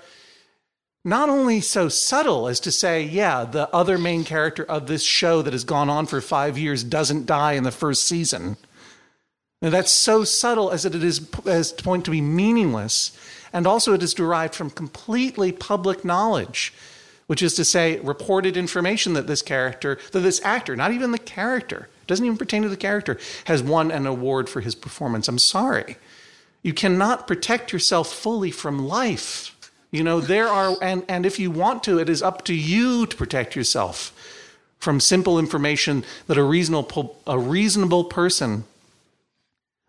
not 1.03 1.29
only 1.29 1.61
so 1.61 1.87
subtle 1.87 2.47
as 2.47 2.59
to 2.59 2.71
say, 2.71 3.01
yeah, 3.01 3.45
the 3.45 3.73
other 3.73 3.97
main 3.97 4.23
character 4.23 4.63
of 4.63 4.87
this 4.87 5.03
show 5.03 5.41
that 5.41 5.53
has 5.53 5.63
gone 5.63 5.89
on 5.89 6.05
for 6.05 6.19
five 6.19 6.57
years 6.57 6.83
doesn't 6.83 7.25
die 7.25 7.53
in 7.53 7.63
the 7.63 7.71
first 7.71 8.03
season. 8.03 8.57
Now, 9.61 9.69
that's 9.69 9.91
so 9.91 10.23
subtle 10.23 10.69
as 10.69 10.83
that 10.83 10.93
it 10.93 11.03
is 11.03 11.27
as 11.45 11.71
to 11.71 11.83
point 11.83 12.05
to 12.05 12.11
be 12.11 12.21
meaningless, 12.21 13.17
and 13.51 13.65
also 13.65 13.93
it 13.93 14.03
is 14.03 14.13
derived 14.13 14.53
from 14.53 14.69
completely 14.69 15.51
public 15.51 16.05
knowledge, 16.05 16.73
which 17.27 17.41
is 17.41 17.55
to 17.55 17.65
say, 17.65 17.99
reported 17.99 18.55
information 18.55 19.13
that 19.13 19.27
this 19.27 19.41
character, 19.41 19.97
that 20.11 20.19
this 20.19 20.41
actor, 20.43 20.75
not 20.75 20.91
even 20.91 21.11
the 21.11 21.17
character, 21.17 21.89
doesn't 22.05 22.25
even 22.25 22.37
pertain 22.37 22.63
to 22.63 22.69
the 22.69 22.77
character, 22.77 23.17
has 23.45 23.63
won 23.63 23.91
an 23.91 24.05
award 24.05 24.49
for 24.49 24.61
his 24.61 24.75
performance. 24.75 25.27
I'm 25.27 25.39
sorry. 25.39 25.97
You 26.67 26.73
cannot 26.73 27.27
protect 27.27 27.71
yourself 27.71 28.11
fully 28.11 28.51
from 28.51 28.89
life. 28.89 29.55
You 29.89 30.03
know, 30.03 30.19
there 30.19 30.49
are, 30.49 30.75
and, 30.81 31.05
and 31.07 31.25
if 31.25 31.39
you 31.39 31.49
want 31.49 31.81
to, 31.83 31.97
it 31.97 32.09
is 32.09 32.21
up 32.21 32.43
to 32.43 32.53
you 32.53 33.05
to 33.05 33.15
protect 33.15 33.55
yourself 33.55 34.11
from 34.77 34.99
simple 34.99 35.39
information 35.39 36.03
that 36.27 36.37
a 36.37 36.43
reasonable, 36.43 37.21
a 37.25 37.39
reasonable 37.39 38.03
person 38.03 38.65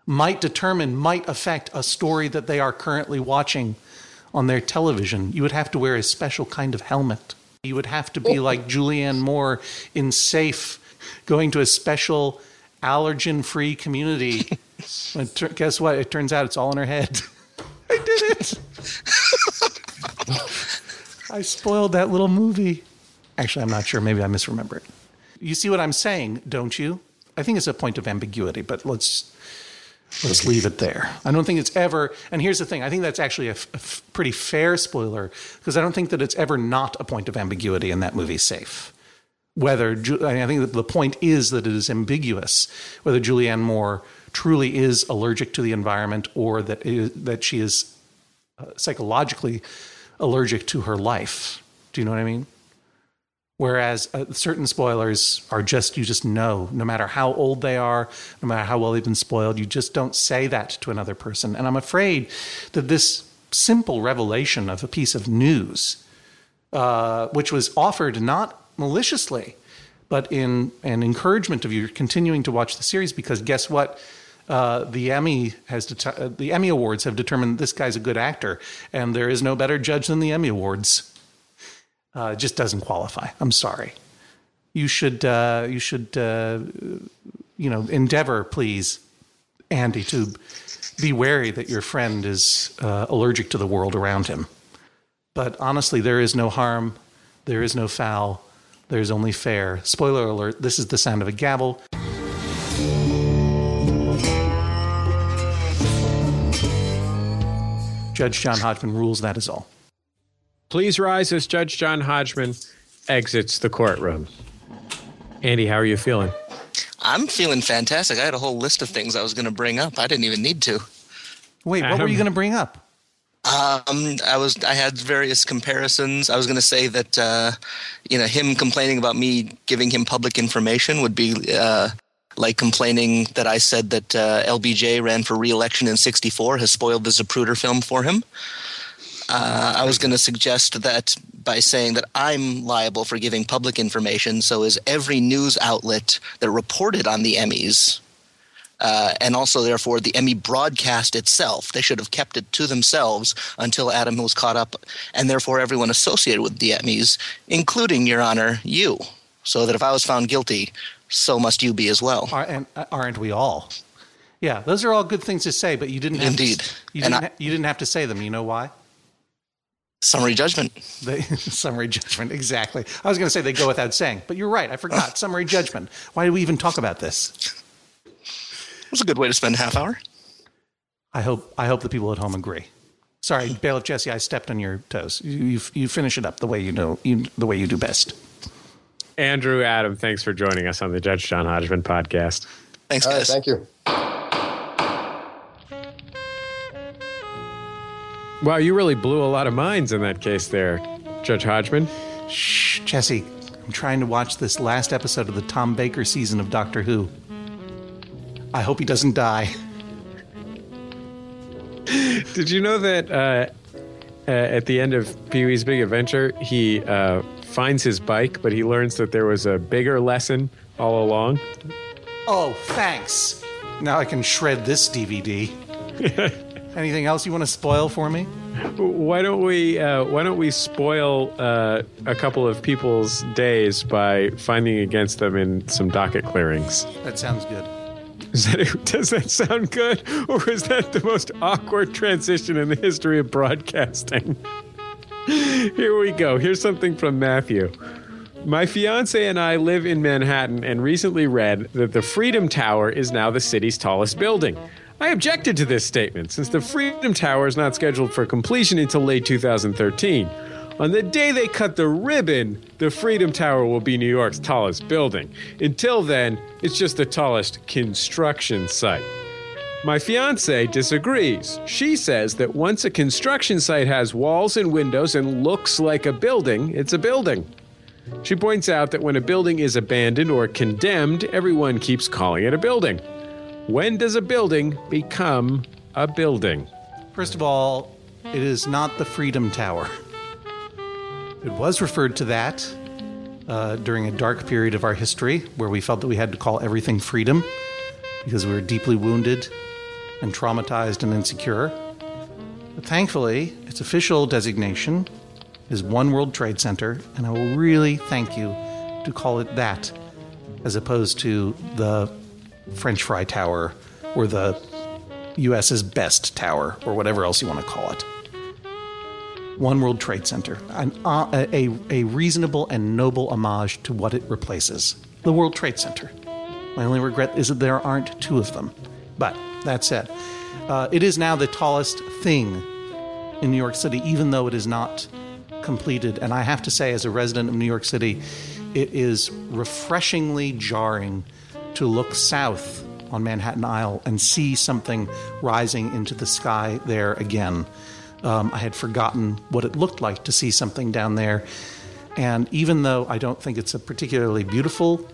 might 0.06 0.40
determine 0.40 0.94
might 0.94 1.28
affect 1.28 1.68
a 1.74 1.82
story 1.82 2.28
that 2.28 2.46
they 2.46 2.60
are 2.60 2.72
currently 2.72 3.18
watching 3.18 3.74
on 4.32 4.46
their 4.46 4.60
television. 4.60 5.32
You 5.32 5.42
would 5.42 5.50
have 5.50 5.72
to 5.72 5.80
wear 5.80 5.96
a 5.96 6.02
special 6.04 6.44
kind 6.44 6.76
of 6.76 6.82
helmet. 6.82 7.34
You 7.64 7.74
would 7.74 7.86
have 7.86 8.12
to 8.12 8.20
be 8.20 8.38
oh. 8.38 8.42
like 8.44 8.68
Julianne 8.68 9.18
Moore 9.18 9.60
in 9.96 10.12
Safe, 10.12 10.78
going 11.26 11.50
to 11.50 11.60
a 11.60 11.66
special 11.66 12.40
allergen 12.82 13.44
free 13.44 13.74
community. 13.74 14.48
Ter- 15.34 15.48
guess 15.48 15.80
what? 15.80 15.96
It 15.96 16.10
turns 16.10 16.32
out 16.32 16.44
it's 16.44 16.56
all 16.56 16.70
in 16.72 16.78
her 16.78 16.86
head. 16.86 17.20
I 17.90 17.96
did 17.96 18.22
it. 18.40 18.54
I 21.30 21.42
spoiled 21.42 21.92
that 21.92 22.10
little 22.10 22.28
movie. 22.28 22.84
Actually, 23.36 23.62
I'm 23.64 23.70
not 23.70 23.86
sure. 23.86 24.00
Maybe 24.00 24.22
I 24.22 24.26
misremember 24.26 24.78
it. 24.78 24.84
You 25.40 25.54
see 25.54 25.70
what 25.70 25.80
I'm 25.80 25.92
saying, 25.92 26.42
don't 26.48 26.78
you? 26.78 27.00
I 27.36 27.42
think 27.42 27.56
it's 27.58 27.66
a 27.66 27.74
point 27.74 27.98
of 27.98 28.08
ambiguity, 28.08 28.62
but 28.62 28.84
let's 28.84 29.32
let's 30.24 30.44
leave 30.46 30.66
it 30.66 30.78
there. 30.78 31.14
I 31.24 31.30
don't 31.30 31.44
think 31.44 31.60
it's 31.60 31.74
ever. 31.76 32.12
And 32.32 32.42
here's 32.42 32.58
the 32.58 32.64
thing: 32.66 32.82
I 32.82 32.90
think 32.90 33.02
that's 33.02 33.20
actually 33.20 33.48
a, 33.48 33.52
f- 33.52 33.68
a 33.72 33.76
f- 33.76 34.02
pretty 34.12 34.32
fair 34.32 34.76
spoiler 34.76 35.30
because 35.58 35.76
I 35.76 35.80
don't 35.80 35.94
think 35.94 36.10
that 36.10 36.20
it's 36.20 36.34
ever 36.34 36.58
not 36.58 36.96
a 36.98 37.04
point 37.04 37.28
of 37.28 37.36
ambiguity 37.36 37.90
in 37.90 38.00
that 38.00 38.14
movie. 38.16 38.38
Safe. 38.38 38.92
Whether 39.58 39.90
I, 40.24 40.46
think 40.46 40.70
the 40.70 40.84
point 40.84 41.16
is 41.20 41.50
that 41.50 41.66
it 41.66 41.72
is 41.72 41.90
ambiguous 41.90 42.68
whether 43.02 43.18
Julianne 43.18 43.58
Moore 43.58 44.02
truly 44.32 44.76
is 44.76 45.04
allergic 45.08 45.52
to 45.54 45.62
the 45.62 45.72
environment 45.72 46.28
or 46.36 46.62
that 46.62 46.86
is, 46.86 47.10
that 47.12 47.42
she 47.42 47.58
is 47.58 47.96
uh, 48.58 48.66
psychologically 48.76 49.60
allergic 50.20 50.64
to 50.68 50.82
her 50.82 50.96
life. 50.96 51.60
Do 51.92 52.00
you 52.00 52.04
know 52.04 52.12
what 52.12 52.20
I 52.20 52.24
mean? 52.24 52.46
Whereas 53.56 54.08
uh, 54.14 54.26
certain 54.30 54.68
spoilers 54.68 55.44
are 55.50 55.64
just, 55.64 55.96
you 55.96 56.04
just 56.04 56.24
know, 56.24 56.68
no 56.70 56.84
matter 56.84 57.08
how 57.08 57.34
old 57.34 57.60
they 57.60 57.76
are, 57.76 58.08
no 58.40 58.46
matter 58.46 58.64
how 58.64 58.78
well 58.78 58.92
they've 58.92 59.02
been 59.02 59.16
spoiled, 59.16 59.58
you 59.58 59.66
just 59.66 59.92
don't 59.92 60.14
say 60.14 60.46
that 60.46 60.70
to 60.82 60.92
another 60.92 61.16
person. 61.16 61.56
And 61.56 61.66
I'm 61.66 61.76
afraid 61.76 62.28
that 62.72 62.82
this 62.82 63.28
simple 63.50 64.02
revelation 64.02 64.70
of 64.70 64.84
a 64.84 64.88
piece 64.88 65.16
of 65.16 65.26
news, 65.26 66.04
uh, 66.72 67.26
which 67.28 67.50
was 67.50 67.76
offered 67.76 68.22
not 68.22 68.67
maliciously, 68.78 69.56
but 70.08 70.30
in 70.32 70.72
an 70.82 71.02
encouragement 71.02 71.64
of 71.64 71.72
you 71.72 71.88
continuing 71.88 72.42
to 72.44 72.52
watch 72.52 72.76
the 72.76 72.82
series, 72.82 73.12
because 73.12 73.42
guess 73.42 73.68
what? 73.68 74.00
Uh, 74.48 74.84
the 74.84 75.12
Emmy 75.12 75.52
has 75.66 76.06
uh, 76.06 76.30
the 76.34 76.52
Emmy 76.54 76.68
Awards 76.68 77.04
have 77.04 77.16
determined 77.16 77.58
this 77.58 77.72
guy's 77.74 77.96
a 77.96 78.00
good 78.00 78.16
actor, 78.16 78.58
and 78.94 79.14
there 79.14 79.28
is 79.28 79.42
no 79.42 79.54
better 79.54 79.78
judge 79.78 80.06
than 80.06 80.20
the 80.20 80.32
Emmy 80.32 80.48
Awards 80.48 81.12
uh, 82.14 82.34
just 82.34 82.56
doesn't 82.56 82.80
qualify. 82.80 83.28
I'm 83.40 83.52
sorry. 83.52 83.92
You 84.72 84.88
should 84.88 85.24
uh, 85.24 85.66
you 85.68 85.78
should 85.78 86.16
uh, 86.16 86.60
you 87.58 87.68
know 87.68 87.82
endeavor, 87.90 88.44
please, 88.44 89.00
Andy, 89.70 90.02
to 90.04 90.34
be 91.00 91.12
wary 91.12 91.50
that 91.50 91.68
your 91.68 91.82
friend 91.82 92.24
is 92.24 92.76
uh, 92.80 93.06
allergic 93.08 93.50
to 93.50 93.58
the 93.58 93.66
world 93.66 93.94
around 93.94 94.28
him. 94.28 94.46
But 95.34 95.60
honestly, 95.60 96.00
there 96.00 96.20
is 96.20 96.34
no 96.34 96.48
harm, 96.48 96.96
there 97.44 97.62
is 97.62 97.76
no 97.76 97.86
foul, 97.86 98.42
there 98.88 99.00
is 99.00 99.10
only 99.10 99.32
fair. 99.32 99.80
Spoiler 99.84 100.24
alert: 100.24 100.60
This 100.60 100.78
is 100.78 100.86
the 100.88 100.98
sound 100.98 101.22
of 101.22 101.28
a 101.28 101.32
gavel. 101.32 101.80
Judge 108.14 108.40
John 108.40 108.58
Hodgman 108.58 108.94
rules. 108.94 109.20
That 109.20 109.36
is 109.36 109.48
all. 109.48 109.68
Please 110.70 110.98
rise 110.98 111.32
as 111.32 111.46
Judge 111.46 111.78
John 111.78 112.00
Hodgman 112.00 112.54
exits 113.08 113.58
the 113.58 113.70
courtroom. 113.70 114.26
Andy, 115.42 115.66
how 115.66 115.76
are 115.76 115.84
you 115.84 115.96
feeling? 115.96 116.32
I'm 117.00 117.26
feeling 117.26 117.60
fantastic. 117.60 118.18
I 118.18 118.24
had 118.24 118.34
a 118.34 118.38
whole 118.38 118.58
list 118.58 118.82
of 118.82 118.88
things 118.88 119.14
I 119.14 119.22
was 119.22 119.34
going 119.34 119.44
to 119.44 119.50
bring 119.50 119.78
up. 119.78 119.98
I 119.98 120.06
didn't 120.06 120.24
even 120.24 120.42
need 120.42 120.60
to. 120.62 120.80
Wait, 121.64 121.82
what 121.82 122.00
were 122.00 122.06
you 122.06 122.14
um, 122.14 122.18
going 122.18 122.24
to 122.26 122.32
bring 122.32 122.54
up? 122.54 122.87
Um, 123.48 124.16
I 124.26 124.36
was 124.36 124.62
I 124.62 124.74
had 124.74 124.98
various 124.98 125.44
comparisons. 125.44 126.28
I 126.28 126.36
was 126.36 126.46
going 126.46 126.56
to 126.56 126.62
say 126.62 126.86
that 126.88 127.16
uh, 127.16 127.52
you 128.10 128.18
know 128.18 128.26
him 128.26 128.54
complaining 128.54 128.98
about 128.98 129.16
me 129.16 129.56
giving 129.64 129.90
him 129.90 130.04
public 130.04 130.38
information 130.38 131.00
would 131.00 131.14
be 131.14 131.34
uh, 131.54 131.88
like 132.36 132.58
complaining 132.58 133.24
that 133.36 133.46
I 133.46 133.56
said 133.56 133.88
that 133.90 134.14
uh, 134.14 134.42
LBJ 134.44 135.02
ran 135.02 135.22
for 135.22 135.36
re-election 135.38 135.88
in 135.88 135.96
'64 135.96 136.58
has 136.58 136.70
spoiled 136.70 137.04
the 137.04 137.10
Zapruder 137.10 137.58
film 137.58 137.80
for 137.80 138.02
him. 138.02 138.22
Uh, 139.30 139.74
I 139.76 139.84
was 139.84 139.96
going 139.96 140.10
to 140.10 140.18
suggest 140.18 140.82
that 140.82 141.14
by 141.42 141.60
saying 141.60 141.94
that 141.94 142.04
I'm 142.14 142.64
liable 142.64 143.04
for 143.04 143.18
giving 143.18 143.44
public 143.44 143.78
information, 143.78 144.42
so 144.42 144.62
is 144.62 144.78
every 144.86 145.20
news 145.20 145.56
outlet 145.62 146.20
that 146.40 146.50
reported 146.50 147.06
on 147.06 147.22
the 147.22 147.36
Emmys, 147.36 148.00
uh, 148.80 149.14
and 149.20 149.34
also 149.34 149.62
therefore 149.62 150.00
the 150.00 150.14
Emmy 150.14 150.34
broadcast 150.34 151.16
itself. 151.16 151.72
They 151.72 151.82
should 151.82 151.98
have 151.98 152.10
kept 152.10 152.36
it 152.36 152.50
to 152.52 152.66
themselves 152.66 153.34
until 153.58 153.90
Adam 153.92 154.16
was 154.16 154.34
caught 154.34 154.56
up, 154.56 154.76
and 155.14 155.28
therefore 155.28 155.60
everyone 155.60 155.90
associated 155.90 156.42
with 156.42 156.58
the 156.58 156.70
Emmys, 156.70 157.18
including 157.48 158.06
Your 158.06 158.20
Honor, 158.20 158.60
you. 158.62 158.98
So 159.42 159.64
that 159.66 159.74
if 159.74 159.82
I 159.82 159.92
was 159.92 160.04
found 160.04 160.28
guilty, 160.28 160.72
so 161.08 161.38
must 161.38 161.62
you 161.62 161.72
be 161.72 161.88
as 161.88 162.02
well. 162.02 162.28
Are, 162.32 162.44
and 162.44 162.66
aren't 162.92 163.18
we 163.18 163.30
all? 163.30 163.70
Yeah, 164.40 164.60
those 164.60 164.84
are 164.84 164.92
all 164.92 165.04
good 165.04 165.22
things 165.22 165.42
to 165.44 165.52
say, 165.52 165.74
but 165.74 165.88
you 165.88 165.98
didn't 166.00 166.18
have 166.18 166.32
Indeed. 166.32 166.60
To, 166.60 166.74
you, 166.92 167.02
didn't 167.02 167.24
I- 167.24 167.30
you 167.38 167.50
didn't 167.50 167.64
have 167.64 167.78
to 167.78 167.86
say 167.86 168.06
them. 168.06 168.22
You 168.22 168.30
know 168.30 168.42
why? 168.42 168.70
Summary 170.00 170.34
judgment. 170.34 170.72
They, 171.02 171.22
summary 171.36 171.88
judgment, 171.88 172.30
exactly. 172.30 172.84
I 173.02 173.08
was 173.08 173.18
going 173.18 173.26
to 173.26 173.30
say 173.30 173.40
they 173.40 173.52
go 173.52 173.66
without 173.66 173.94
saying, 173.94 174.22
but 174.28 174.36
you're 174.36 174.48
right. 174.48 174.70
I 174.70 174.76
forgot. 174.76 175.18
summary 175.18 175.44
judgment. 175.44 175.88
Why 176.14 176.24
do 176.24 176.32
we 176.32 176.40
even 176.40 176.56
talk 176.56 176.78
about 176.78 177.00
this? 177.00 177.57
It 178.88 178.92
was 178.92 179.02
a 179.02 179.04
good 179.04 179.18
way 179.18 179.28
to 179.28 179.34
spend 179.34 179.54
a 179.54 179.58
half 179.58 179.76
hour. 179.76 179.98
I 181.12 181.20
hope 181.20 181.52
I 181.58 181.66
hope 181.66 181.82
the 181.82 181.90
people 181.90 182.10
at 182.10 182.16
home 182.18 182.34
agree. 182.34 182.64
Sorry, 183.22 183.52
bailiff 183.52 183.84
Jesse, 183.84 184.10
I 184.10 184.16
stepped 184.16 184.50
on 184.50 184.58
your 184.58 184.78
toes. 184.88 185.20
You, 185.22 185.44
you, 185.44 185.60
you 185.74 185.88
finish 185.88 186.16
it 186.16 186.24
up 186.24 186.40
the 186.40 186.46
way 186.46 186.58
you 186.60 186.72
know 186.72 186.98
you, 187.04 187.24
the 187.36 187.46
way 187.46 187.56
you 187.56 187.66
do 187.66 187.76
best. 187.76 188.14
Andrew, 189.18 189.62
Adam, 189.62 189.94
thanks 189.94 190.22
for 190.22 190.32
joining 190.32 190.66
us 190.66 190.80
on 190.80 190.92
the 190.92 191.00
Judge 191.00 191.26
John 191.26 191.44
Hodgman 191.44 191.82
podcast. 191.82 192.46
Thanks, 192.88 193.04
All 193.06 193.12
right, 193.12 193.18
guys. 193.18 193.28
thank 193.28 193.46
you. 193.46 193.66
Wow, 198.42 198.56
you 198.56 198.72
really 198.72 198.94
blew 198.94 199.22
a 199.22 199.26
lot 199.28 199.46
of 199.46 199.52
minds 199.52 199.92
in 199.92 200.00
that 200.00 200.20
case 200.22 200.48
there, 200.48 200.80
Judge 201.22 201.42
Hodgman. 201.42 201.88
Shh, 202.28 202.80
Jesse, 202.80 203.24
I'm 203.66 203.72
trying 203.72 204.00
to 204.00 204.06
watch 204.06 204.38
this 204.38 204.60
last 204.60 204.92
episode 204.92 205.28
of 205.28 205.34
the 205.34 205.42
Tom 205.42 205.74
Baker 205.74 206.04
season 206.04 206.38
of 206.38 206.48
Doctor 206.48 206.82
Who. 206.82 207.08
I 208.54 208.62
hope 208.62 208.78
he 208.78 208.84
doesn't 208.84 209.14
die. 209.14 209.48
Did 212.34 212.50
you 212.50 212.60
know 212.60 212.78
that 212.78 213.10
uh, 213.10 213.46
uh, 214.28 214.30
at 214.30 214.66
the 214.66 214.80
end 214.80 214.94
of 214.94 215.30
Pee 215.30 215.44
Wee's 215.46 215.64
Big 215.64 215.80
Adventure, 215.80 216.32
he 216.40 216.82
uh, 216.84 217.22
finds 217.42 217.82
his 217.82 217.98
bike, 217.98 218.42
but 218.42 218.52
he 218.52 218.62
learns 218.62 218.96
that 218.96 219.12
there 219.12 219.26
was 219.26 219.46
a 219.46 219.58
bigger 219.58 220.00
lesson 220.00 220.50
all 220.78 221.02
along? 221.04 221.40
Oh, 222.26 222.54
thanks. 222.66 223.42
Now 223.80 223.98
I 223.98 224.04
can 224.04 224.22
shred 224.22 224.64
this 224.66 224.88
DVD. 224.88 225.50
Anything 226.76 227.06
else 227.06 227.24
you 227.26 227.32
want 227.32 227.42
to 227.42 227.46
spoil 227.46 227.88
for 227.88 228.10
me? 228.10 228.24
Why 228.76 229.22
don't 229.22 229.40
we 229.40 229.78
uh, 229.78 230.04
Why 230.04 230.22
don't 230.22 230.36
we 230.36 230.50
spoil 230.50 231.34
uh, 231.38 231.82
a 232.06 232.14
couple 232.14 232.46
of 232.46 232.60
people's 232.60 233.22
days 233.34 233.82
by 233.82 234.30
finding 234.30 234.78
against 234.78 235.18
them 235.20 235.36
in 235.36 235.66
some 235.68 235.88
docket 235.88 236.24
clearings? 236.24 236.86
That 237.04 237.18
sounds 237.18 237.44
good. 237.46 237.64
That, 238.32 238.80
does 238.84 239.10
that 239.10 239.30
sound 239.30 239.70
good, 239.70 240.02
or 240.28 240.48
is 240.48 240.64
that 240.64 240.92
the 240.92 241.02
most 241.04 241.30
awkward 241.40 241.94
transition 241.94 242.56
in 242.56 242.68
the 242.68 242.76
history 242.76 243.18
of 243.18 243.30
broadcasting? 243.30 244.36
Here 245.26 245.98
we 245.98 246.12
go. 246.12 246.38
Here's 246.38 246.60
something 246.60 246.96
from 246.96 247.18
Matthew. 247.18 247.72
My 248.44 248.66
fiance 248.66 249.26
and 249.26 249.38
I 249.38 249.56
live 249.56 249.84
in 249.84 250.00
Manhattan 250.00 250.64
and 250.64 250.82
recently 250.82 251.26
read 251.26 251.68
that 251.72 251.92
the 251.92 252.02
Freedom 252.02 252.48
Tower 252.48 252.88
is 252.88 253.12
now 253.12 253.30
the 253.30 253.40
city's 253.40 253.76
tallest 253.76 254.18
building. 254.18 254.56
I 255.00 255.08
objected 255.10 255.56
to 255.58 255.64
this 255.64 255.84
statement 255.84 256.32
since 256.32 256.48
the 256.48 256.60
Freedom 256.60 257.14
Tower 257.14 257.46
is 257.46 257.56
not 257.56 257.74
scheduled 257.74 258.12
for 258.12 258.26
completion 258.26 258.78
until 258.78 259.02
late 259.02 259.26
2013. 259.26 260.28
On 260.80 260.92
the 260.92 261.02
day 261.02 261.32
they 261.32 261.48
cut 261.48 261.74
the 261.74 261.88
ribbon, 261.88 262.62
the 262.78 262.88
Freedom 262.88 263.32
Tower 263.32 263.66
will 263.66 263.80
be 263.80 263.98
New 263.98 264.08
York's 264.08 264.38
tallest 264.38 264.86
building. 264.86 265.28
Until 265.60 266.02
then, 266.02 266.40
it's 266.62 266.78
just 266.78 266.96
the 266.96 267.04
tallest 267.04 267.66
construction 267.66 268.68
site. 268.68 269.02
My 269.84 269.98
fiance 269.98 270.68
disagrees. 270.68 271.58
She 271.66 271.96
says 271.96 272.36
that 272.36 272.54
once 272.54 272.84
a 272.84 272.90
construction 272.90 273.58
site 273.58 273.88
has 273.88 274.14
walls 274.14 274.56
and 274.56 274.72
windows 274.72 275.16
and 275.16 275.42
looks 275.42 275.80
like 275.80 276.06
a 276.06 276.12
building, 276.12 276.72
it's 276.76 276.92
a 276.92 276.98
building. 276.98 277.44
She 278.22 278.36
points 278.36 278.68
out 278.68 278.92
that 278.92 279.02
when 279.02 279.16
a 279.16 279.20
building 279.20 279.58
is 279.58 279.74
abandoned 279.74 280.30
or 280.30 280.46
condemned, 280.46 281.24
everyone 281.24 281.80
keeps 281.80 282.06
calling 282.06 282.44
it 282.44 282.54
a 282.54 282.58
building. 282.58 282.98
When 283.66 283.96
does 283.96 284.14
a 284.14 284.22
building 284.22 284.78
become 284.90 285.64
a 285.96 286.06
building? 286.06 286.68
First 287.14 287.34
of 287.34 287.42
all, 287.42 287.96
it 288.24 288.42
is 288.42 288.68
not 288.68 288.96
the 288.96 289.04
Freedom 289.04 289.50
Tower. 289.50 289.88
It 291.44 291.52
was 291.52 291.80
referred 291.80 292.16
to 292.16 292.24
that 292.26 292.68
uh, 293.46 293.76
during 293.76 294.06
a 294.06 294.10
dark 294.10 294.46
period 294.46 294.74
of 294.74 294.82
our 294.82 294.94
history 294.94 295.40
where 295.56 295.68
we 295.68 295.80
felt 295.80 296.00
that 296.00 296.08
we 296.08 296.16
had 296.16 296.32
to 296.32 296.38
call 296.38 296.58
everything 296.60 296.98
freedom 296.98 297.44
because 298.24 298.44
we 298.44 298.52
were 298.52 298.60
deeply 298.60 298.96
wounded 298.96 299.48
and 300.20 300.34
traumatized 300.34 301.04
and 301.04 301.14
insecure. 301.14 301.72
But 302.74 302.84
thankfully, 302.84 303.56
its 303.66 303.80
official 303.80 304.26
designation 304.26 305.06
is 305.70 305.80
One 305.80 306.10
World 306.10 306.34
Trade 306.34 306.58
Center, 306.58 307.00
and 307.16 307.24
I 307.24 307.30
will 307.30 307.56
really 307.56 307.96
thank 307.96 308.36
you 308.36 308.48
to 309.04 309.12
call 309.14 309.38
it 309.38 309.54
that 309.54 309.92
as 310.64 310.74
opposed 310.74 311.20
to 311.20 311.54
the 311.76 312.12
French 312.74 313.04
Fry 313.04 313.22
Tower 313.22 313.72
or 314.16 314.26
the 314.26 314.60
US's 315.36 315.84
Best 315.84 316.36
Tower 316.36 316.76
or 316.84 316.94
whatever 316.94 317.24
else 317.24 317.40
you 317.40 317.46
want 317.46 317.60
to 317.60 317.66
call 317.66 317.92
it. 317.92 318.04
One 319.58 319.80
World 319.80 320.00
Trade 320.00 320.26
Center, 320.26 320.58
an, 320.70 320.92
uh, 321.04 321.46
a, 321.52 321.68
a 321.90 322.04
reasonable 322.04 322.68
and 322.68 322.96
noble 322.96 323.28
homage 323.30 323.82
to 323.82 323.92
what 323.92 324.14
it 324.14 324.22
replaces 324.28 324.96
the 325.22 325.32
World 325.32 325.56
Trade 325.56 325.78
Center. 325.78 326.10
My 326.76 326.84
only 326.84 327.00
regret 327.00 327.36
is 327.36 327.48
that 327.48 327.58
there 327.58 327.80
aren't 327.80 328.20
two 328.20 328.38
of 328.38 328.52
them. 328.52 328.72
But 329.18 329.36
that 329.64 329.82
said, 329.82 330.08
uh, 330.68 330.88
it 330.92 331.02
is 331.02 331.18
now 331.18 331.34
the 331.34 331.48
tallest 331.48 331.98
thing 332.22 332.62
in 333.42 333.50
New 333.50 333.56
York 333.56 333.74
City, 333.74 334.00
even 334.04 334.30
though 334.30 334.46
it 334.46 334.54
is 334.54 334.66
not 334.66 335.08
completed. 335.62 336.18
And 336.18 336.32
I 336.32 336.42
have 336.42 336.62
to 336.62 336.70
say, 336.70 336.92
as 336.92 337.04
a 337.04 337.10
resident 337.10 337.48
of 337.48 337.56
New 337.56 337.64
York 337.64 337.84
City, 337.84 338.22
it 338.74 338.94
is 338.94 339.30
refreshingly 339.30 340.52
jarring 340.52 341.24
to 341.74 341.86
look 341.86 342.14
south 342.14 342.84
on 343.10 343.22
Manhattan 343.22 343.64
Isle 343.64 344.02
and 344.04 344.20
see 344.20 344.54
something 344.54 345.08
rising 345.42 345.92
into 345.94 346.14
the 346.14 346.26
sky 346.26 346.78
there 346.86 347.14
again. 347.14 347.66
Um, 348.22 348.50
I 348.52 348.58
had 348.58 348.74
forgotten 348.74 349.38
what 349.50 349.64
it 349.64 349.76
looked 349.76 350.00
like 350.00 350.24
to 350.24 350.32
see 350.32 350.50
something 350.50 350.92
down 350.92 351.14
there. 351.14 351.44
And 352.16 352.48
even 352.52 352.82
though 352.82 353.06
I 353.08 353.18
don't 353.18 353.40
think 353.40 353.58
it's 353.58 353.74
a 353.74 353.78
particularly 353.78 354.42
beautiful 354.42 355.08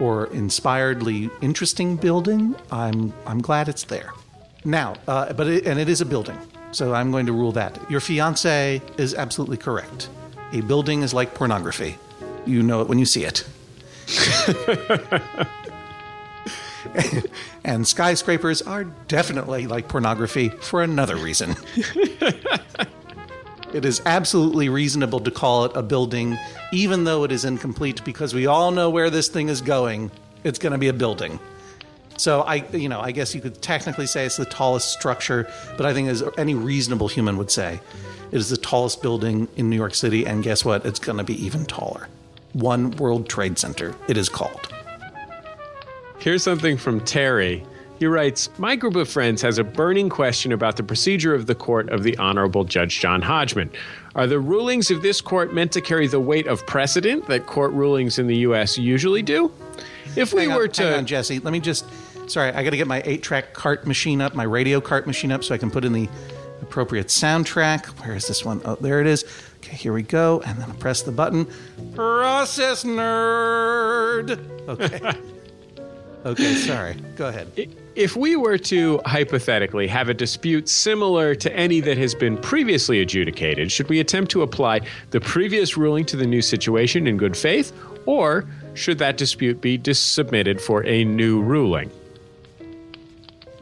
or 0.00 0.26
inspiredly 0.28 1.30
interesting 1.40 1.96
building, 1.96 2.54
I'm, 2.70 3.12
I'm 3.26 3.40
glad 3.40 3.68
it's 3.68 3.84
there. 3.84 4.12
Now, 4.64 4.94
uh, 5.08 5.32
but 5.32 5.46
it, 5.46 5.66
and 5.66 5.78
it 5.78 5.88
is 5.88 6.00
a 6.00 6.06
building, 6.06 6.38
so 6.72 6.94
I'm 6.94 7.10
going 7.10 7.26
to 7.26 7.32
rule 7.32 7.52
that. 7.52 7.78
Your 7.90 8.00
fiance 8.00 8.80
is 8.96 9.14
absolutely 9.14 9.56
correct. 9.56 10.08
A 10.52 10.60
building 10.62 11.02
is 11.02 11.12
like 11.12 11.34
pornography. 11.34 11.98
You 12.46 12.62
know 12.62 12.80
it 12.80 12.88
when 12.88 12.98
you 12.98 13.06
see 13.06 13.24
it. 13.24 13.44
and 17.64 17.86
skyscrapers 17.86 18.62
are 18.62 18.84
definitely 19.08 19.66
like 19.66 19.88
pornography 19.88 20.48
for 20.48 20.82
another 20.82 21.16
reason. 21.16 21.54
it 23.74 23.84
is 23.84 24.00
absolutely 24.06 24.68
reasonable 24.68 25.20
to 25.20 25.30
call 25.30 25.64
it 25.64 25.72
a 25.74 25.82
building, 25.82 26.38
even 26.72 27.04
though 27.04 27.24
it 27.24 27.32
is 27.32 27.44
incomplete, 27.44 28.04
because 28.04 28.34
we 28.34 28.46
all 28.46 28.70
know 28.70 28.90
where 28.90 29.10
this 29.10 29.28
thing 29.28 29.48
is 29.48 29.60
going. 29.60 30.10
It's 30.44 30.58
going 30.58 30.72
to 30.72 30.78
be 30.78 30.88
a 30.88 30.92
building. 30.92 31.38
So 32.16 32.42
I, 32.42 32.56
you 32.72 32.88
know, 32.88 33.00
I 33.00 33.12
guess 33.12 33.34
you 33.34 33.40
could 33.40 33.60
technically 33.60 34.06
say 34.06 34.24
it's 34.24 34.36
the 34.36 34.44
tallest 34.44 34.92
structure, 34.92 35.50
but 35.76 35.86
I 35.86 35.92
think 35.92 36.08
as 36.08 36.22
any 36.38 36.54
reasonable 36.54 37.08
human 37.08 37.36
would 37.38 37.50
say, 37.50 37.80
it 38.30 38.36
is 38.36 38.50
the 38.50 38.56
tallest 38.56 39.02
building 39.02 39.48
in 39.56 39.70
New 39.70 39.76
York 39.76 39.94
City, 39.94 40.26
and 40.26 40.42
guess 40.42 40.64
what? 40.64 40.84
It's 40.86 40.98
going 40.98 41.18
to 41.18 41.24
be 41.24 41.44
even 41.44 41.66
taller. 41.66 42.08
One 42.52 42.92
World 42.92 43.28
Trade 43.28 43.58
Center, 43.58 43.94
it 44.08 44.16
is 44.16 44.28
called. 44.28 44.73
Here's 46.24 46.42
something 46.42 46.78
from 46.78 47.00
Terry. 47.00 47.66
He 47.98 48.06
writes 48.06 48.48
My 48.58 48.76
group 48.76 48.96
of 48.96 49.10
friends 49.10 49.42
has 49.42 49.58
a 49.58 49.62
burning 49.62 50.08
question 50.08 50.52
about 50.52 50.78
the 50.78 50.82
procedure 50.82 51.34
of 51.34 51.44
the 51.44 51.54
court 51.54 51.90
of 51.90 52.02
the 52.02 52.16
Honorable 52.16 52.64
Judge 52.64 52.98
John 52.98 53.20
Hodgman. 53.20 53.70
Are 54.14 54.26
the 54.26 54.40
rulings 54.40 54.90
of 54.90 55.02
this 55.02 55.20
court 55.20 55.52
meant 55.52 55.70
to 55.72 55.82
carry 55.82 56.06
the 56.06 56.18
weight 56.18 56.46
of 56.46 56.66
precedent 56.66 57.26
that 57.26 57.44
court 57.44 57.72
rulings 57.72 58.18
in 58.18 58.26
the 58.26 58.36
U.S. 58.36 58.78
usually 58.78 59.20
do? 59.20 59.52
If 60.16 60.32
we 60.32 60.46
on, 60.46 60.54
were 60.54 60.66
to. 60.66 60.82
hang 60.82 60.94
on, 61.00 61.04
Jesse, 61.04 61.40
let 61.40 61.50
me 61.50 61.60
just. 61.60 61.84
Sorry, 62.26 62.50
I 62.52 62.64
got 62.64 62.70
to 62.70 62.78
get 62.78 62.86
my 62.86 63.02
eight-track 63.04 63.52
cart 63.52 63.86
machine 63.86 64.22
up, 64.22 64.34
my 64.34 64.44
radio 64.44 64.80
cart 64.80 65.06
machine 65.06 65.30
up, 65.30 65.44
so 65.44 65.54
I 65.54 65.58
can 65.58 65.70
put 65.70 65.84
in 65.84 65.92
the 65.92 66.08
appropriate 66.62 67.08
soundtrack. 67.08 67.84
Where 68.02 68.14
is 68.14 68.26
this 68.26 68.46
one? 68.46 68.62
Oh, 68.64 68.76
there 68.76 69.02
it 69.02 69.06
is. 69.06 69.26
Okay, 69.56 69.76
here 69.76 69.92
we 69.92 70.02
go, 70.02 70.40
and 70.46 70.58
then 70.58 70.70
I 70.70 70.74
press 70.76 71.02
the 71.02 71.12
button. 71.12 71.46
Process 71.94 72.82
nerd. 72.82 74.40
Okay. 74.70 75.20
okay, 76.24 76.54
sorry. 76.54 76.94
Go 77.16 77.28
ahead. 77.28 77.50
If 77.94 78.16
we 78.16 78.36
were 78.36 78.58
to 78.58 79.00
hypothetically 79.06 79.86
have 79.86 80.08
a 80.08 80.14
dispute 80.14 80.68
similar 80.68 81.34
to 81.36 81.52
any 81.54 81.80
that 81.80 81.96
has 81.98 82.14
been 82.14 82.36
previously 82.38 83.00
adjudicated, 83.00 83.70
should 83.70 83.88
we 83.88 84.00
attempt 84.00 84.30
to 84.32 84.42
apply 84.42 84.80
the 85.10 85.20
previous 85.20 85.76
ruling 85.76 86.04
to 86.06 86.16
the 86.16 86.26
new 86.26 86.42
situation 86.42 87.06
in 87.06 87.16
good 87.16 87.36
faith, 87.36 87.72
or 88.06 88.44
should 88.74 88.98
that 88.98 89.16
dispute 89.16 89.60
be 89.60 89.76
dis- 89.76 90.00
submitted 90.00 90.60
for 90.60 90.84
a 90.86 91.04
new 91.04 91.40
ruling? 91.40 91.90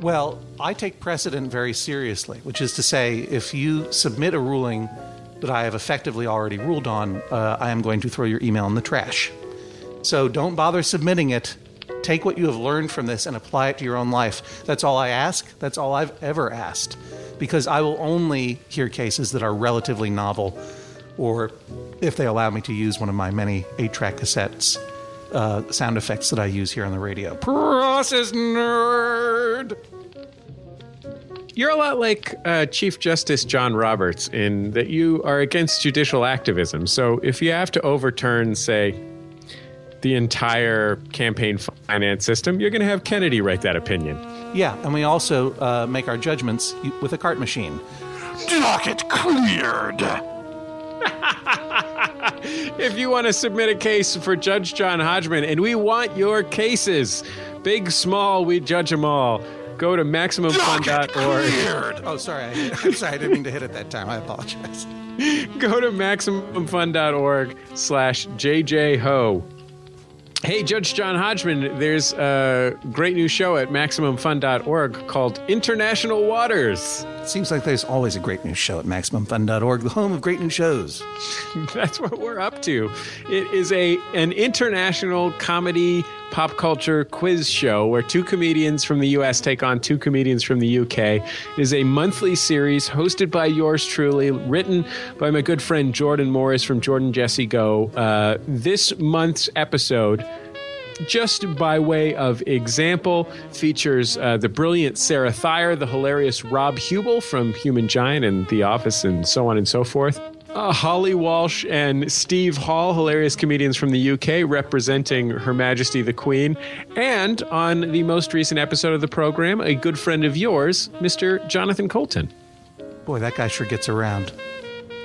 Well, 0.01 0.41
I 0.59 0.75
take 0.75 0.99
precedent 0.99 1.53
very 1.53 1.73
seriously, 1.73 2.41
which 2.43 2.61
is 2.61 2.73
to 2.75 2.83
say, 2.83 3.21
if 3.21 3.55
you 3.55 3.93
submit 3.93 4.35
a 4.35 4.39
ruling 4.39 4.89
that 5.41 5.51
I 5.51 5.65
have 5.65 5.75
effectively 5.75 6.27
already 6.27 6.59
ruled 6.59 6.87
on, 6.87 7.23
uh, 7.31 7.57
I 7.61 7.71
am 7.71 7.83
going 7.83 8.01
to 8.01 8.09
throw 8.09 8.25
your 8.25 8.41
email 8.43 8.67
in 8.67 8.75
the 8.75 8.81
trash. 8.81 9.31
So 10.03 10.29
don't 10.29 10.57
bother 10.57 10.83
submitting 10.83 11.31
it. 11.31 11.57
Take 12.03 12.25
what 12.25 12.39
you 12.39 12.47
have 12.47 12.57
learned 12.57 12.91
from 12.91 13.07
this 13.07 13.27
and 13.27 13.37
apply 13.37 13.69
it 13.69 13.79
to 13.79 13.85
your 13.85 13.97
own 13.97 14.11
life. 14.11 14.65
That's 14.65 14.85
all 14.85 14.97
I 14.97 15.09
ask. 15.09 15.47
That's 15.59 15.79
all 15.79 15.95
I've 15.95 16.13
ever 16.23 16.53
asked. 16.53 16.97
Because 17.39 17.67
I 17.67 17.81
will 17.81 17.97
only 17.99 18.61
hear 18.69 18.89
cases 18.89 19.33
that 19.33 19.43
are 19.43 19.55
relatively 19.55 20.11
novel, 20.11 20.59
or 21.17 21.51
if 22.01 22.17
they 22.17 22.27
allow 22.27 22.51
me 22.51 22.61
to 22.63 22.73
use 22.73 23.01
one 23.01 23.09
of 23.09 23.15
my 23.15 23.31
many 23.31 23.65
eight 23.79 23.93
track 23.93 24.17
cassettes, 24.17 24.79
uh, 25.33 25.71
sound 25.73 25.97
effects 25.97 26.31
that 26.31 26.39
I 26.39 26.47
use 26.47 26.71
here 26.71 26.85
on 26.85 26.93
the 26.93 26.99
radio. 26.99 27.35
Process 27.37 28.33
nerd! 28.33 29.77
You're 31.55 31.71
a 31.71 31.77
lot 31.77 31.99
like 31.99 32.35
uh, 32.47 32.67
Chief 32.67 32.99
Justice 32.99 33.45
John 33.45 33.75
Roberts 33.75 34.29
in 34.29 34.71
that 34.71 34.89
you 34.89 35.23
are 35.23 35.41
against 35.41 35.83
judicial 35.83 36.25
activism. 36.25 36.87
So 36.87 37.19
if 37.23 37.43
you 37.43 37.53
have 37.53 37.71
to 37.73 37.81
overturn, 37.83 38.55
say, 38.55 38.99
the 40.03 40.15
entire 40.15 40.97
campaign 41.13 41.59
finance 41.59 42.25
system, 42.25 42.61
you're 42.61 42.71
going 42.71 42.81
to 42.81 42.87
have 42.87 43.05
Kennedy 43.05 43.41
write 43.41 43.63
that 43.63 43.77
opinion. 43.77 44.19
Yeah, 44.55 44.77
and 44.83 44.93
we 44.93 45.05
also 45.05 45.55
uh, 45.61 45.87
make 45.87 46.09
our 46.09 46.19
judgments 46.19 46.75
with 47.01 47.13
a 47.13 47.19
cart 47.19 47.39
machine. 47.39 47.81
Docket 48.49 49.09
cleared! 49.09 50.03
If 52.79 52.99
you 52.99 53.11
want 53.11 53.27
to 53.27 53.33
submit 53.33 53.69
a 53.69 53.75
case 53.75 54.17
for 54.17 54.35
Judge 54.37 54.75
John 54.75 54.99
Hodgman, 55.01 55.45
and 55.45 55.61
we 55.61 55.75
want 55.75 56.17
your 56.17 56.43
cases, 56.43 57.23
big, 57.63 57.91
small, 57.91 58.45
we 58.45 58.61
judge 58.61 58.91
them 58.91 59.05
all. 59.05 59.43
Go 59.79 59.97
to 59.97 60.05
MaximumFun.org. 60.05 62.03
Oh, 62.05 62.17
sorry. 62.17 62.45
I, 62.45 62.71
I'm 62.85 62.93
sorry. 62.93 63.15
I 63.15 63.19
didn't 63.19 63.33
mean 63.33 63.45
to 63.45 63.51
hit 63.51 63.63
it 63.63 63.73
that 63.73 63.91
time. 63.91 64.09
I 64.09 64.17
apologize. 64.17 64.85
Go 65.59 65.81
to 65.81 65.91
MaximumFun.org 65.91 67.57
slash 67.75 68.27
JJHo. 68.29 69.43
Hey, 70.45 70.65
Judge 70.65 70.95
John 70.95 71.15
Hodgman, 71.15 71.79
there's 71.79 72.13
a 72.15 72.77
great 72.91 73.15
new 73.15 73.29
show 73.29 73.57
at 73.57 73.69
MaximumFun.org 73.69 75.07
called 75.07 75.41
International 75.47 76.27
Waters. 76.27 77.07
Seems 77.23 77.53
like 77.53 77.63
there's 77.63 77.85
always 77.85 78.17
a 78.17 78.19
great 78.19 78.45
new 78.45 78.53
show 78.53 78.81
at 78.81 78.85
MaximumFun.org, 78.85 79.83
the 79.83 79.89
home 79.89 80.11
of 80.11 80.21
great 80.21 80.41
new 80.41 80.51
shows. 80.51 81.01
That's 81.73 82.01
what 82.01 82.19
we're 82.19 82.41
up 82.41 82.61
to. 82.63 82.91
It 83.29 83.47
is 83.53 83.71
a 83.71 83.99
an 84.15 84.33
international 84.33 85.31
comedy 85.35 86.05
pop 86.33 86.57
culture 86.57 87.05
quiz 87.05 87.49
show 87.49 87.87
where 87.87 88.01
two 88.01 88.25
comedians 88.25 88.83
from 88.83 89.01
the 89.01 89.09
US 89.09 89.39
take 89.39 89.63
on 89.63 89.79
two 89.79 89.99
comedians 89.99 90.43
from 90.43 90.61
the 90.61 90.79
UK. 90.79 90.99
It 90.99 91.23
is 91.59 91.75
a 91.75 91.85
monthly 91.85 92.35
series 92.35 92.89
hosted 92.89 93.31
by 93.31 93.47
yours 93.47 93.87
truly, 93.87 94.31
written 94.31 94.87
by 95.19 95.31
my 95.31 95.43
good 95.43 95.61
friend 95.61 95.95
Jordan 95.95 96.31
Morris 96.31 96.65
from 96.65 96.81
Jordan 96.81 97.13
Jesse 97.13 97.45
Go. 97.45 97.89
Uh, 97.95 98.39
this 98.49 98.97
month's 98.99 99.51
episode 99.57 100.27
just 101.07 101.55
by 101.57 101.79
way 101.79 102.15
of 102.15 102.43
example, 102.47 103.25
features 103.51 104.17
uh, 104.17 104.37
the 104.37 104.49
brilliant 104.49 104.99
Sarah 104.99 105.33
Thayer, 105.33 105.77
the 105.77 105.87
hilarious 105.87 106.45
Rob 106.45 106.79
Huebel 106.79 107.21
from 107.21 107.53
Human 107.55 107.89
Giant 107.89 108.25
and 108.25 108.47
The 108.49 108.63
Office, 108.63 109.05
and 109.05 109.27
so 109.27 109.49
on 109.49 109.59
and 109.59 109.67
so 109.67 109.85
forth. 109.85 110.21
Uh, 110.55 110.71
Holly 110.71 111.15
Walsh 111.15 111.65
and 111.71 112.13
Steve 112.13 112.59
Hall, 112.59 112.93
hilarious 112.93 113.35
comedians 113.35 113.75
from 113.75 113.89
the 113.89 114.11
UK, 114.11 114.49
representing 114.49 115.31
Her 115.31 115.55
Majesty 115.55 116.03
the 116.03 116.13
Queen. 116.13 116.59
And 116.95 117.43
on 117.45 117.93
the 117.93 118.03
most 118.03 118.35
recent 118.35 118.61
episode 118.61 118.93
of 118.93 119.01
the 119.01 119.09
program, 119.09 119.63
a 119.63 119.75
good 119.75 119.99
friend 119.99 120.25
of 120.25 120.37
yours, 120.37 120.91
Mr. 121.01 121.47
Jonathan 121.49 121.89
Coulton. 121.89 122.31
Boy, 123.07 123.19
that 123.21 123.35
guy 123.35 123.49
sure 123.49 123.67
gets 123.67 123.89
around. 123.89 124.31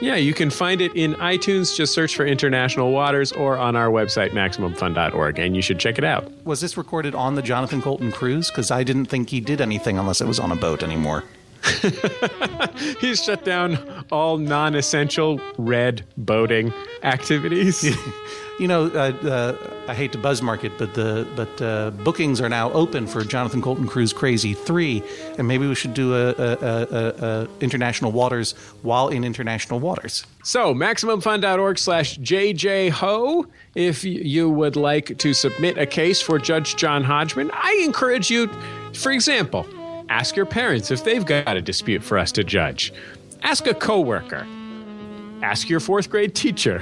Yeah, 0.01 0.15
you 0.15 0.33
can 0.33 0.49
find 0.49 0.81
it 0.81 0.93
in 0.95 1.15
iTunes. 1.15 1.75
Just 1.75 1.93
search 1.93 2.15
for 2.15 2.25
International 2.25 2.91
Waters 2.91 3.31
or 3.31 3.57
on 3.57 3.75
our 3.75 3.87
website, 3.87 4.31
MaximumFun.org, 4.31 5.39
and 5.39 5.55
you 5.55 5.61
should 5.61 5.79
check 5.79 5.97
it 5.97 6.03
out. 6.03 6.29
Was 6.45 6.59
this 6.59 6.75
recorded 6.77 7.15
on 7.15 7.35
the 7.35 7.41
Jonathan 7.41 7.81
Coulton 7.81 8.11
cruise? 8.11 8.51
Because 8.51 8.69
I 8.69 8.83
didn't 8.83 9.05
think 9.05 9.29
he 9.29 9.39
did 9.39 9.61
anything 9.61 9.97
unless 9.97 10.19
it 10.19 10.27
was 10.27 10.39
on 10.39 10.51
a 10.51 10.55
boat 10.55 10.83
anymore. 10.83 11.23
He's 12.99 13.23
shut 13.23 13.43
down 13.43 14.05
all 14.11 14.37
non 14.37 14.75
essential 14.75 15.39
red 15.57 16.05
boating 16.17 16.73
activities. 17.03 17.95
You 18.59 18.67
know, 18.67 18.85
uh, 18.87 19.11
uh, 19.27 19.55
I 19.87 19.93
hate 19.93 20.11
to 20.13 20.17
buzz 20.17 20.41
market, 20.41 20.71
but 20.79 20.95
the 20.95 21.27
but 21.35 21.61
uh, 21.61 21.91
bookings 21.91 22.41
are 22.41 22.49
now 22.49 22.71
open 22.71 23.05
for 23.05 23.23
Jonathan 23.23 23.61
Coulton 23.61 23.87
Cruise 23.87 24.13
Crazy 24.13 24.55
Three, 24.55 25.03
and 25.37 25.47
maybe 25.47 25.67
we 25.67 25.75
should 25.75 25.93
do 25.93 26.15
a, 26.15 26.29
a, 26.29 26.57
a, 26.61 27.07
a 27.43 27.47
international 27.61 28.11
waters 28.11 28.53
while 28.81 29.09
in 29.09 29.23
international 29.23 29.79
waters. 29.79 30.25
So, 30.43 30.73
MaximumFun.org 30.73 31.77
slash 31.77 32.17
JJHo. 32.17 33.45
If 33.75 34.03
you 34.03 34.49
would 34.49 34.75
like 34.75 35.19
to 35.19 35.35
submit 35.35 35.77
a 35.77 35.85
case 35.85 36.19
for 36.19 36.39
Judge 36.39 36.75
John 36.77 37.03
Hodgman, 37.03 37.51
I 37.53 37.79
encourage 37.85 38.31
you, 38.31 38.47
for 38.93 39.11
example, 39.11 39.67
ask 40.09 40.35
your 40.35 40.45
parents 40.45 40.91
if 40.91 41.03
they've 41.03 41.25
got 41.25 41.55
a 41.57 41.61
dispute 41.61 42.03
for 42.03 42.17
us 42.17 42.31
to 42.33 42.43
judge. 42.43 42.93
Ask 43.43 43.67
a 43.67 43.73
coworker. 43.73 44.47
Ask 45.41 45.69
your 45.69 45.79
fourth 45.79 46.09
grade 46.09 46.35
teacher. 46.35 46.81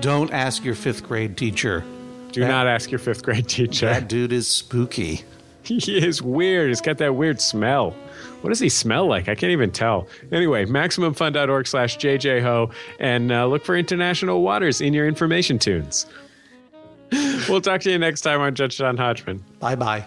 Don't 0.00 0.32
ask 0.32 0.64
your 0.64 0.74
fifth 0.74 1.06
grade 1.06 1.36
teacher. 1.36 1.84
Do 2.32 2.46
not 2.46 2.66
ask 2.66 2.90
your 2.90 2.98
fifth 2.98 3.22
grade 3.22 3.48
teacher. 3.48 3.86
That 3.86 4.08
dude 4.08 4.32
is 4.32 4.48
spooky. 4.48 5.22
He 5.66 5.98
is 5.98 6.22
weird. 6.22 6.68
He's 6.68 6.80
got 6.80 6.98
that 6.98 7.16
weird 7.16 7.40
smell. 7.40 7.90
What 8.40 8.50
does 8.50 8.60
he 8.60 8.68
smell 8.68 9.08
like? 9.08 9.28
I 9.28 9.34
can't 9.34 9.50
even 9.50 9.72
tell. 9.72 10.06
Anyway, 10.30 10.64
MaximumFun.org 10.64 11.66
slash 11.66 11.98
JJHo 11.98 12.72
and 13.00 13.32
uh, 13.32 13.46
look 13.46 13.64
for 13.64 13.76
international 13.76 14.42
waters 14.42 14.80
in 14.80 14.94
your 14.94 15.08
information 15.08 15.58
tunes. 15.58 16.06
we'll 17.48 17.60
talk 17.60 17.80
to 17.80 17.90
you 17.90 17.98
next 17.98 18.20
time 18.20 18.40
on 18.40 18.54
Judge 18.54 18.76
John 18.76 18.96
Hodgman. 18.96 19.44
Bye 19.58 19.74
bye. 19.74 20.06